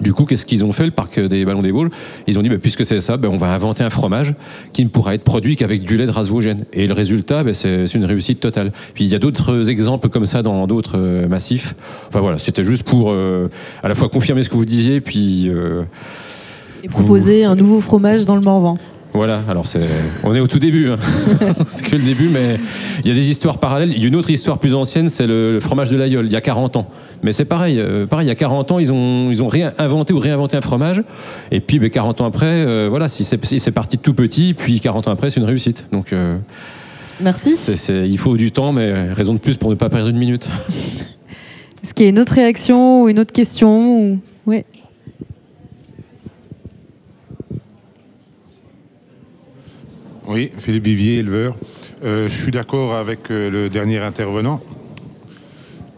[0.00, 1.90] Du coup, qu'est-ce qu'ils ont fait, le parc des Ballons des Vosges?
[2.26, 4.34] Ils ont dit, bah, puisque c'est ça, bah, on va inventer un fromage
[4.72, 6.64] qui ne pourra être produit qu'avec du lait de race vosgienne.
[6.72, 8.72] Et le résultat, bah, c'est c'est une réussite totale.
[8.94, 11.74] Puis il y a d'autres exemples comme ça dans d'autres euh, massifs.
[12.08, 13.48] Enfin voilà, c'était juste pour euh,
[13.82, 15.84] à la fois confirmer ce que vous disiez, puis euh,
[16.82, 18.76] Et proposer un nouveau fromage dans le Morvan.
[19.14, 19.42] Voilà.
[19.48, 19.86] Alors c'est,
[20.24, 20.96] on est au tout début, hein.
[21.68, 22.58] c'est que le début, mais
[23.00, 23.92] il y a des histoires parallèles.
[23.92, 26.36] Il y a une autre histoire plus ancienne, c'est le, fromage de l'aïeul, il y
[26.36, 26.88] a 40 ans.
[27.22, 30.12] Mais c'est pareil, euh, pareil, il y a 40 ans, ils ont, ils ont réinventé
[30.12, 31.02] ou réinventé un fromage.
[31.52, 34.14] Et puis, ben, 40 ans après, euh, voilà, si c'est, si c'est parti de tout
[34.14, 35.86] petit, puis 40 ans après, c'est une réussite.
[35.92, 36.36] Donc, euh,
[37.20, 37.52] Merci.
[37.52, 40.18] c'est- c'est- il faut du temps, mais raison de plus pour ne pas perdre une
[40.18, 40.48] minute.
[41.84, 44.18] Est-ce qu'il y a une autre réaction ou une autre question ou...
[44.46, 44.64] Oui.
[50.26, 51.54] Oui, Philippe Vivier, éleveur.
[52.02, 54.62] Euh, je suis d'accord avec euh, le dernier intervenant.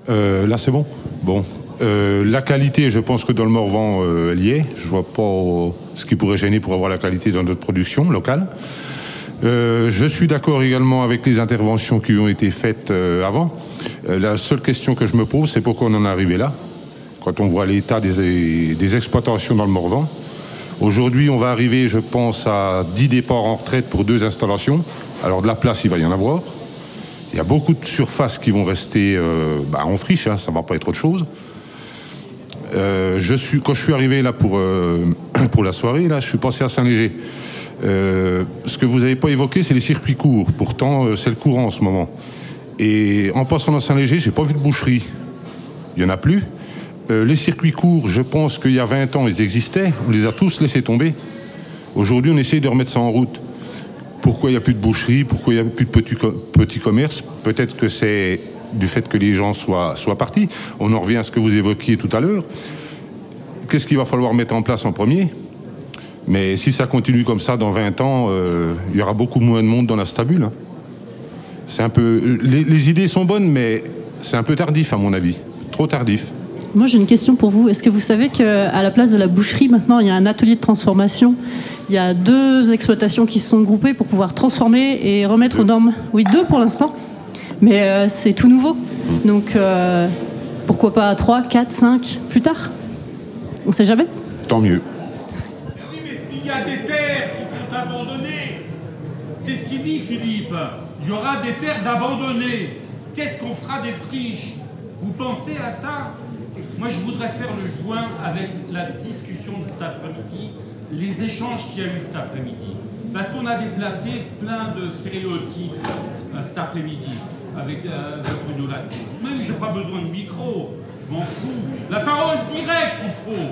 [0.08, 0.84] Euh, là, c'est bon?
[1.22, 1.44] Bon.
[1.80, 4.02] Euh, la qualité, je pense que dans le Morvan,
[4.32, 4.64] elle y est.
[4.78, 8.48] Je vois pas ce qui pourrait gêner pour avoir la qualité dans notre production locale.
[9.42, 13.54] Je suis d'accord également avec les interventions qui ont été faites avant.
[14.08, 16.52] La seule question que je me pose, c'est pourquoi on en est arrivé là,
[17.22, 20.08] quand on voit l'état des, des exploitations dans le Morvan.
[20.80, 24.84] Aujourd'hui, on va arriver, je pense, à 10 départs en retraite pour deux installations.
[25.24, 26.42] Alors de la place, il va y en avoir.
[27.32, 30.50] Il y a beaucoup de surfaces qui vont rester euh, bah, en friche, hein, ça
[30.50, 31.24] ne va pas être autre chose.
[32.74, 35.14] Euh, je suis, quand je suis arrivé là pour, euh,
[35.50, 37.12] pour la soirée, là, je suis passé à Saint-Léger.
[37.84, 40.48] Euh, ce que vous n'avez pas évoqué, c'est les circuits courts.
[40.56, 42.08] Pourtant, euh, c'est le courant en ce moment.
[42.78, 45.04] Et en passant dans Saint-Léger, j'ai pas vu de boucherie.
[45.96, 46.42] Il n'y en a plus.
[47.10, 49.92] Euh, les circuits courts, je pense qu'il y a 20 ans, ils existaient.
[50.08, 51.14] On les a tous laissés tomber.
[51.94, 53.40] Aujourd'hui, on essaye de remettre ça en route.
[54.22, 55.24] Pourquoi il n'y a plus de boucherie?
[55.24, 58.40] Pourquoi il n'y a plus de petits, co- petits commerces Peut-être que c'est
[58.72, 60.48] du fait que les gens soient, partis.
[60.80, 62.42] On en revient à ce que vous évoquiez tout à l'heure.
[63.70, 65.28] Qu'est-ce qu'il va falloir mettre en place en premier?
[66.26, 69.62] Mais si ça continue comme ça dans 20 ans, euh, il y aura beaucoup moins
[69.62, 70.42] de monde dans la stabule.
[70.42, 70.52] hein.
[71.68, 72.38] C'est un peu.
[72.42, 73.84] Les, les idées sont bonnes, mais
[74.22, 75.36] c'est un peu tardif à mon avis.
[75.70, 76.26] Trop tardif.
[76.76, 77.70] Moi, j'ai une question pour vous.
[77.70, 80.26] Est-ce que vous savez qu'à la place de la boucherie, maintenant, il y a un
[80.26, 81.34] atelier de transformation?
[81.88, 85.64] Il y a deux exploitations qui se sont groupées pour pouvoir transformer et remettre aux
[85.64, 85.94] normes.
[86.12, 86.94] Oui, deux pour l'instant.
[87.62, 88.76] Mais euh, c'est tout nouveau.
[89.24, 90.06] Donc, euh,
[90.66, 92.68] pourquoi pas 3, 4, 5 plus tard?
[93.66, 94.06] On sait jamais.
[94.46, 94.82] Tant mieux.
[95.90, 98.66] Oui, mais s'il y a des terres qui sont abandonnées,
[99.40, 100.54] c'est ce qu'il dit Philippe,
[101.02, 102.80] il y aura des terres abandonnées.
[103.14, 104.56] Qu'est-ce qu'on fera des friches?
[105.00, 106.12] Vous pensez à ça?
[106.78, 110.50] Moi, je voudrais faire le joint avec la discussion de cet après-midi,
[110.92, 112.76] les échanges qu'il y a eu cet après-midi.
[113.14, 114.10] Parce qu'on a déplacé
[114.40, 115.72] plein de stéréotypes
[116.34, 117.12] euh, cet après-midi
[117.58, 118.98] avec, euh, Bruno Latour.
[119.22, 120.74] Même, j'ai pas besoin de micro,
[121.08, 121.48] je m'en fous.
[121.90, 123.46] La parole directe, il faut.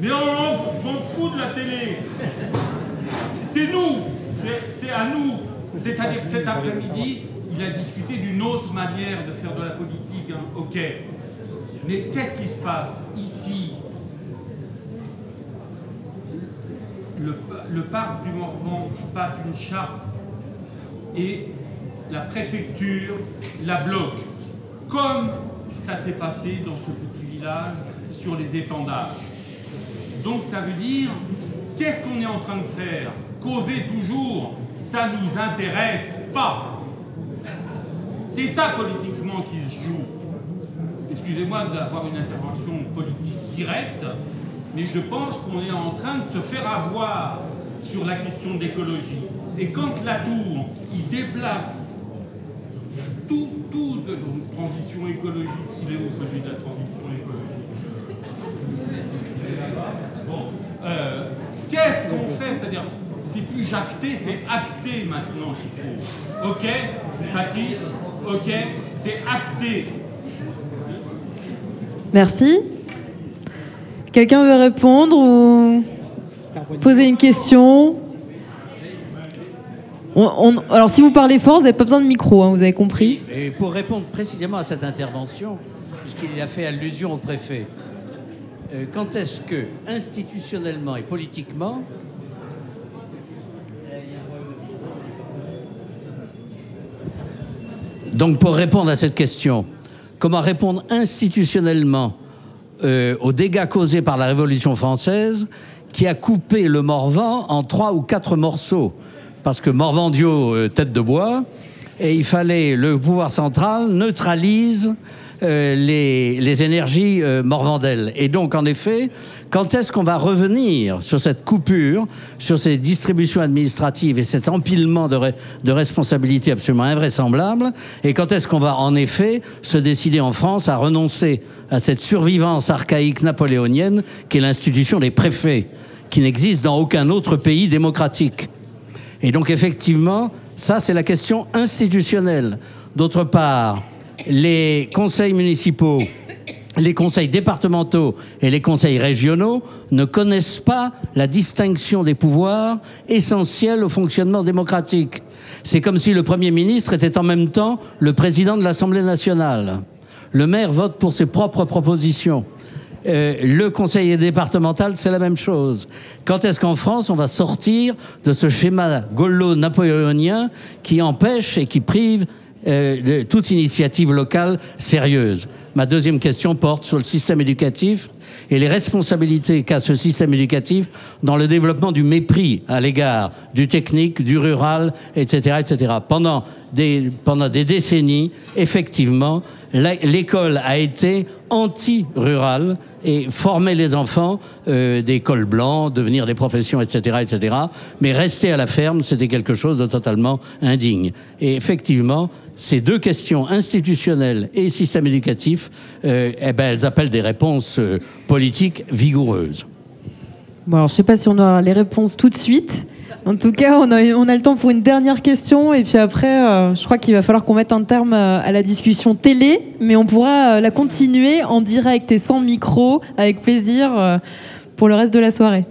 [0.00, 1.96] Mais on, m'en fout de la télé.
[3.42, 3.98] C'est nous,
[4.42, 5.34] c'est- c'est à nous.
[5.76, 7.20] C'est-à-dire que cet après-midi,
[7.54, 10.30] il a discuté d'une autre manière de faire de la politique.
[10.30, 10.40] hein.
[10.56, 10.78] Ok.
[11.86, 13.72] Mais qu'est-ce qui se passe ici?
[17.18, 20.02] Le, parc du Morvan passe une charte
[21.16, 21.48] et
[22.10, 23.14] la préfecture
[23.64, 24.20] la bloque.
[24.88, 25.30] Comme
[25.76, 27.74] ça s'est passé dans ce petit village
[28.10, 29.16] sur les étendages.
[30.22, 31.10] Donc ça veut dire,
[31.76, 33.12] qu'est-ce qu'on est en train de faire?
[33.40, 36.80] Causer toujours, ça ne nous intéresse pas.
[38.28, 40.25] C'est ça politiquement qui se joue.
[41.10, 44.04] Excusez-moi d'avoir une intervention politique directe,
[44.74, 47.40] mais je pense qu'on est en train de se faire avoir
[47.80, 49.22] sur la question de l'écologie.
[49.58, 51.90] Et quand la tour, il déplace
[53.28, 54.18] tout, tout de
[54.54, 55.50] transition écologique,
[55.82, 57.46] il est où celui de la transition écologique
[60.26, 60.46] Bon,
[60.84, 61.30] euh,
[61.70, 62.82] qu'est-ce qu'on fait C'est-à-dire,
[63.32, 66.48] c'est plus jacté, c'est acté maintenant qu'il faut.
[66.48, 66.66] Ok,
[67.32, 67.86] Patrice
[68.28, 68.50] Ok,
[68.96, 69.86] c'est acté.
[72.20, 72.60] Merci.
[74.10, 75.84] Quelqu'un veut répondre ou
[76.80, 77.96] poser une question
[80.14, 82.62] On- on- Alors, si vous parlez fort, vous n'avez pas besoin de micro, hein, vous
[82.62, 83.20] avez compris.
[83.30, 85.58] Et pour répondre précisément à cette intervention,
[86.04, 87.66] puisqu'il a fait allusion au préfet,
[88.74, 91.82] euh, quand est-ce que, institutionnellement et politiquement,
[98.14, 99.64] donc pour répondre à cette question,
[100.18, 102.16] comment répondre institutionnellement
[102.84, 105.46] euh, aux dégâts causés par la Révolution française
[105.92, 108.92] qui a coupé le Morvan en trois ou quatre morceaux.
[109.42, 111.44] Parce que Morvandio, euh, tête de bois,
[111.98, 114.94] et il fallait le pouvoir central neutralise
[115.42, 118.12] euh, les, énergies euh, morvandelles.
[118.16, 119.10] Et donc, en effet,
[119.50, 122.06] quand est-ce qu'on va revenir sur cette coupure,
[122.38, 125.18] sur ces distributions administratives et cet empilement de,
[125.62, 127.72] de responsabilités absolument invraisemblables?
[128.02, 132.00] Et quand est-ce qu'on va, en effet, se décider en France à renoncer à cette
[132.00, 135.68] survivance archaïque napoléonienne qui est l'institution des préfets,
[136.08, 138.48] qui n'existe dans aucun autre pays démocratique?
[139.22, 142.58] Et donc effectivement, ça c'est la question institutionnelle.
[142.94, 143.82] D'autre part,
[144.28, 146.02] les conseils municipaux,
[146.76, 153.82] les conseils départementaux et les conseils régionaux ne connaissent pas la distinction des pouvoirs essentiels
[153.82, 155.22] au fonctionnement démocratique.
[155.62, 159.80] C'est comme si le Premier ministre était en même temps le président de l'Assemblée nationale.
[160.32, 162.44] Le maire vote pour ses propres propositions.
[163.06, 165.86] Euh, le conseiller départemental, c'est la même chose.
[166.24, 170.50] Quand est-ce qu'en France, on va sortir de ce schéma gaulo-napoléonien
[170.82, 172.26] qui empêche et qui prive
[172.66, 178.08] euh, toute initiative locale sérieuse Ma deuxième question porte sur le système éducatif
[178.50, 180.86] et les responsabilités qu'a ce système éducatif
[181.22, 185.92] dans le développement du mépris à l'égard du technique, du rural, etc., etc.
[186.08, 189.42] Pendant des, pendant des décennies, effectivement,
[189.74, 196.82] l'école a été anti-rurale et former les enfants euh, des cols blancs, devenir des professions,
[196.82, 197.54] etc., etc.
[198.00, 201.12] Mais rester à la ferme, c'était quelque chose de totalement indigne.
[201.40, 205.70] Et effectivement, ces deux questions institutionnelles et système éducatif,
[206.04, 209.66] euh, eh ben, elles appellent des réponses euh, politiques vigoureuses.
[210.66, 212.88] Bon, alors, je sais pas si on aura les réponses tout de suite.
[213.24, 215.72] En tout cas, on a, on a le temps pour une dernière question.
[215.74, 218.52] Et puis après, euh, je crois qu'il va falloir qu'on mette un terme euh, à
[218.52, 219.74] la discussion télé.
[219.80, 224.20] Mais on pourra euh, la continuer en direct et sans micro, avec plaisir,
[224.76, 225.64] pour le reste de la soirée.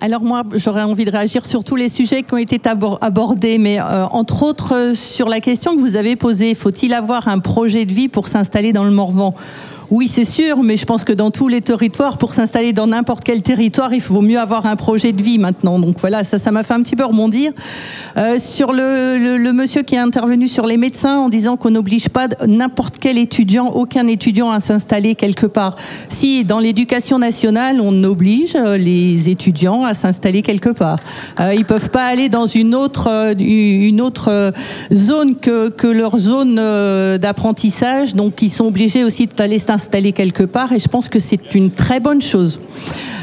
[0.00, 3.58] Alors moi, j'aurais envie de réagir sur tous les sujets qui ont été abor- abordés,
[3.58, 7.92] mais entre autres sur la question que vous avez posée, faut-il avoir un projet de
[7.92, 9.34] vie pour s'installer dans le Morvan?
[9.90, 13.24] Oui, c'est sûr, mais je pense que dans tous les territoires, pour s'installer dans n'importe
[13.24, 15.78] quel territoire, il vaut mieux avoir un projet de vie maintenant.
[15.78, 17.52] Donc voilà, ça, ça m'a fait un petit peu rebondir.
[18.18, 22.28] Euh, sur le, monsieur qui est intervenu sur les médecins en disant qu'on n'oblige pas
[22.46, 25.74] n'importe quel étudiant, aucun étudiant à s'installer quelque part.
[26.10, 30.98] Si dans l'éducation nationale, on oblige euh, les étudiants à s'installer quelque part.
[31.40, 34.52] Euh, ils peuvent pas aller dans une autre, euh,
[34.92, 36.56] zone que, que leur zone
[37.18, 39.77] d'apprentissage, donc ils sont obligés aussi d'aller s'installer
[40.12, 42.60] quelque part et je pense que c'est une très bonne chose.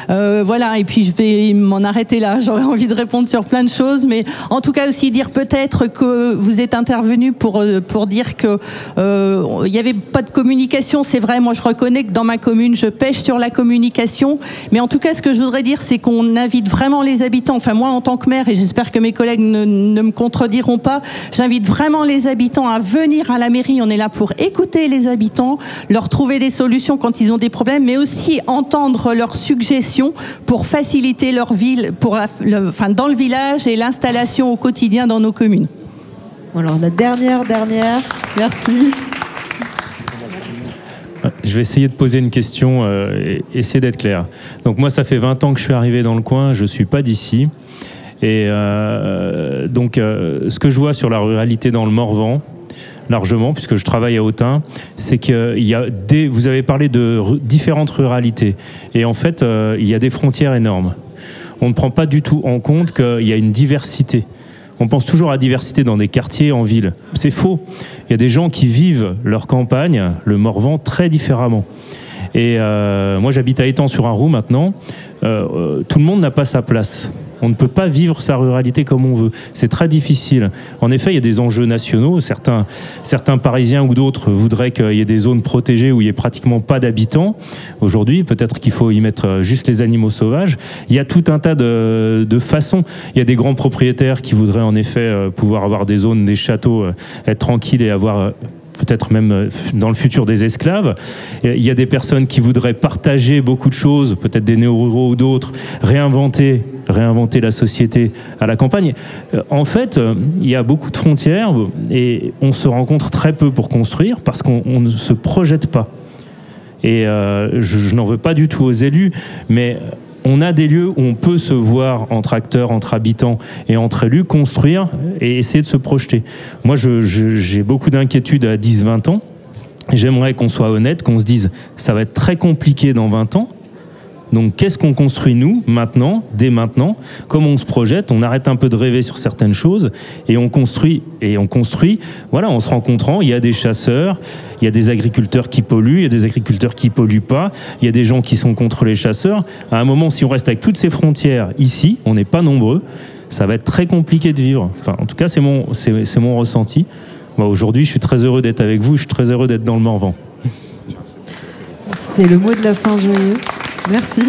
[0.10, 2.40] Euh, voilà, et puis je vais m'en arrêter là.
[2.45, 5.88] J'aurais envie de répondre sur plein de choses, mais en tout cas aussi dire peut-être
[5.88, 8.60] que vous êtes intervenu pour euh, pour dire que
[8.98, 11.03] euh, il n'y avait pas de communication.
[11.03, 14.40] C'est vrai, moi je reconnais que dans ma commune, je pêche sur la communication,
[14.72, 17.56] mais en tout cas, ce que je voudrais dire, c'est qu'on invite vraiment les habitants.
[17.56, 20.77] Enfin, moi en tant que maire, et j'espère que mes collègues ne, ne me contrediront
[20.77, 21.02] pas,
[21.32, 23.82] j'invite vraiment les habitants à venir à la mairie.
[23.82, 25.57] On est là pour écouter les habitants,
[25.90, 29.94] leur trouver des solutions quand ils ont des problèmes, mais aussi entendre leurs suggestions
[30.45, 32.17] pour faciliter leur ville, pour
[32.67, 35.67] enfin, dans le village et l'installation au quotidien dans nos communes.
[36.55, 38.01] Alors la dernière, dernière,
[38.38, 38.93] merci.
[41.43, 44.26] Je vais essayer de poser une question euh, et essayer d'être clair.
[44.63, 46.67] Donc moi, ça fait 20 ans que je suis arrivé dans le coin, je ne
[46.67, 47.49] suis pas d'ici.
[48.22, 52.41] Et euh, donc, euh, ce que je vois sur la ruralité dans le Morvan,
[53.10, 54.64] largement, puisque je travaille à Autun,
[54.95, 56.27] c'est qu'il y a des.
[56.27, 58.56] Vous avez parlé de différentes ruralités.
[58.94, 60.95] Et en fait, euh, il y a des frontières énormes.
[61.61, 64.26] On ne prend pas du tout en compte qu'il y a une diversité.
[64.80, 66.94] On pense toujours à diversité dans des quartiers, en ville.
[67.14, 67.61] C'est faux.
[68.07, 71.65] Il y a des gens qui vivent leur campagne, le Morvan, très différemment.
[72.34, 74.73] Et euh, moi, j'habite à Étang sur un maintenant.
[75.23, 77.11] Euh, tout le monde n'a pas sa place.
[77.41, 79.32] On ne peut pas vivre sa ruralité comme on veut.
[79.53, 80.52] C'est très difficile.
[80.82, 82.20] En effet, il y a des enjeux nationaux.
[82.20, 82.66] Certains,
[83.03, 86.14] certains Parisiens ou d'autres voudraient qu'il y ait des zones protégées où il n'y ait
[86.14, 87.36] pratiquement pas d'habitants.
[87.82, 90.57] Aujourd'hui, peut-être qu'il faut y mettre juste les animaux sauvages.
[90.90, 92.84] Il y a tout un tas de, de façons.
[93.14, 96.26] Il y a des grands propriétaires qui voudraient en effet euh, pouvoir avoir des zones,
[96.26, 96.94] des châteaux, euh,
[97.28, 98.32] être tranquilles et avoir euh,
[98.77, 100.95] peut-être même euh, dans le futur des esclaves.
[101.43, 105.15] Il y a des personnes qui voudraient partager beaucoup de choses, peut-être des néo-ruraux ou
[105.15, 108.93] d'autres, réinventer, réinventer la société à la campagne.
[109.34, 111.53] Euh, en fait, euh, il y a beaucoup de frontières
[111.89, 115.89] et on se rencontre très peu pour construire parce qu'on ne se projette pas.
[116.84, 119.11] Et je, je n'en veux pas du tout aux élus,
[119.49, 119.80] mais
[120.26, 123.38] on a des lieux où on peut se voir entre acteurs, entre habitants
[123.69, 124.89] et entre élus, construire
[125.22, 126.23] et essayer de se projeter.
[126.64, 129.22] Moi, j'ai beaucoup d'inquiétudes à 10-20 ans.
[129.93, 133.49] J'aimerais qu'on soit honnête, qu'on se dise, ça va être très compliqué dans 20 ans,
[134.36, 136.98] donc qu'est-ce qu'on construit nous maintenant, dès maintenant?
[137.28, 138.12] Comment on se projette?
[138.12, 139.91] On arrête un peu de rêver sur certaines choses
[140.28, 141.99] et on construit et on construit.
[142.32, 144.20] Voilà, en se rencontrant, il y a des chasseurs,
[144.62, 147.52] il y a des agriculteurs qui polluent, il y a des agriculteurs qui polluent pas,
[147.82, 149.45] il y a des gens qui sont contre les chasseurs.
[149.72, 152.84] À un moment, si on reste avec toutes ces frontières ici, on n'est pas nombreux,
[153.30, 154.70] ça va être très compliqué de vivre.
[154.82, 156.86] Enfin, en tout cas, c'est mon c'est mon ressenti.
[157.38, 159.82] Aujourd'hui, je suis très heureux d'être avec vous, je suis très heureux d'être dans le
[159.82, 160.14] Morvan.
[161.95, 163.38] C'était le mot de la fin joyeux.
[163.90, 164.22] Merci.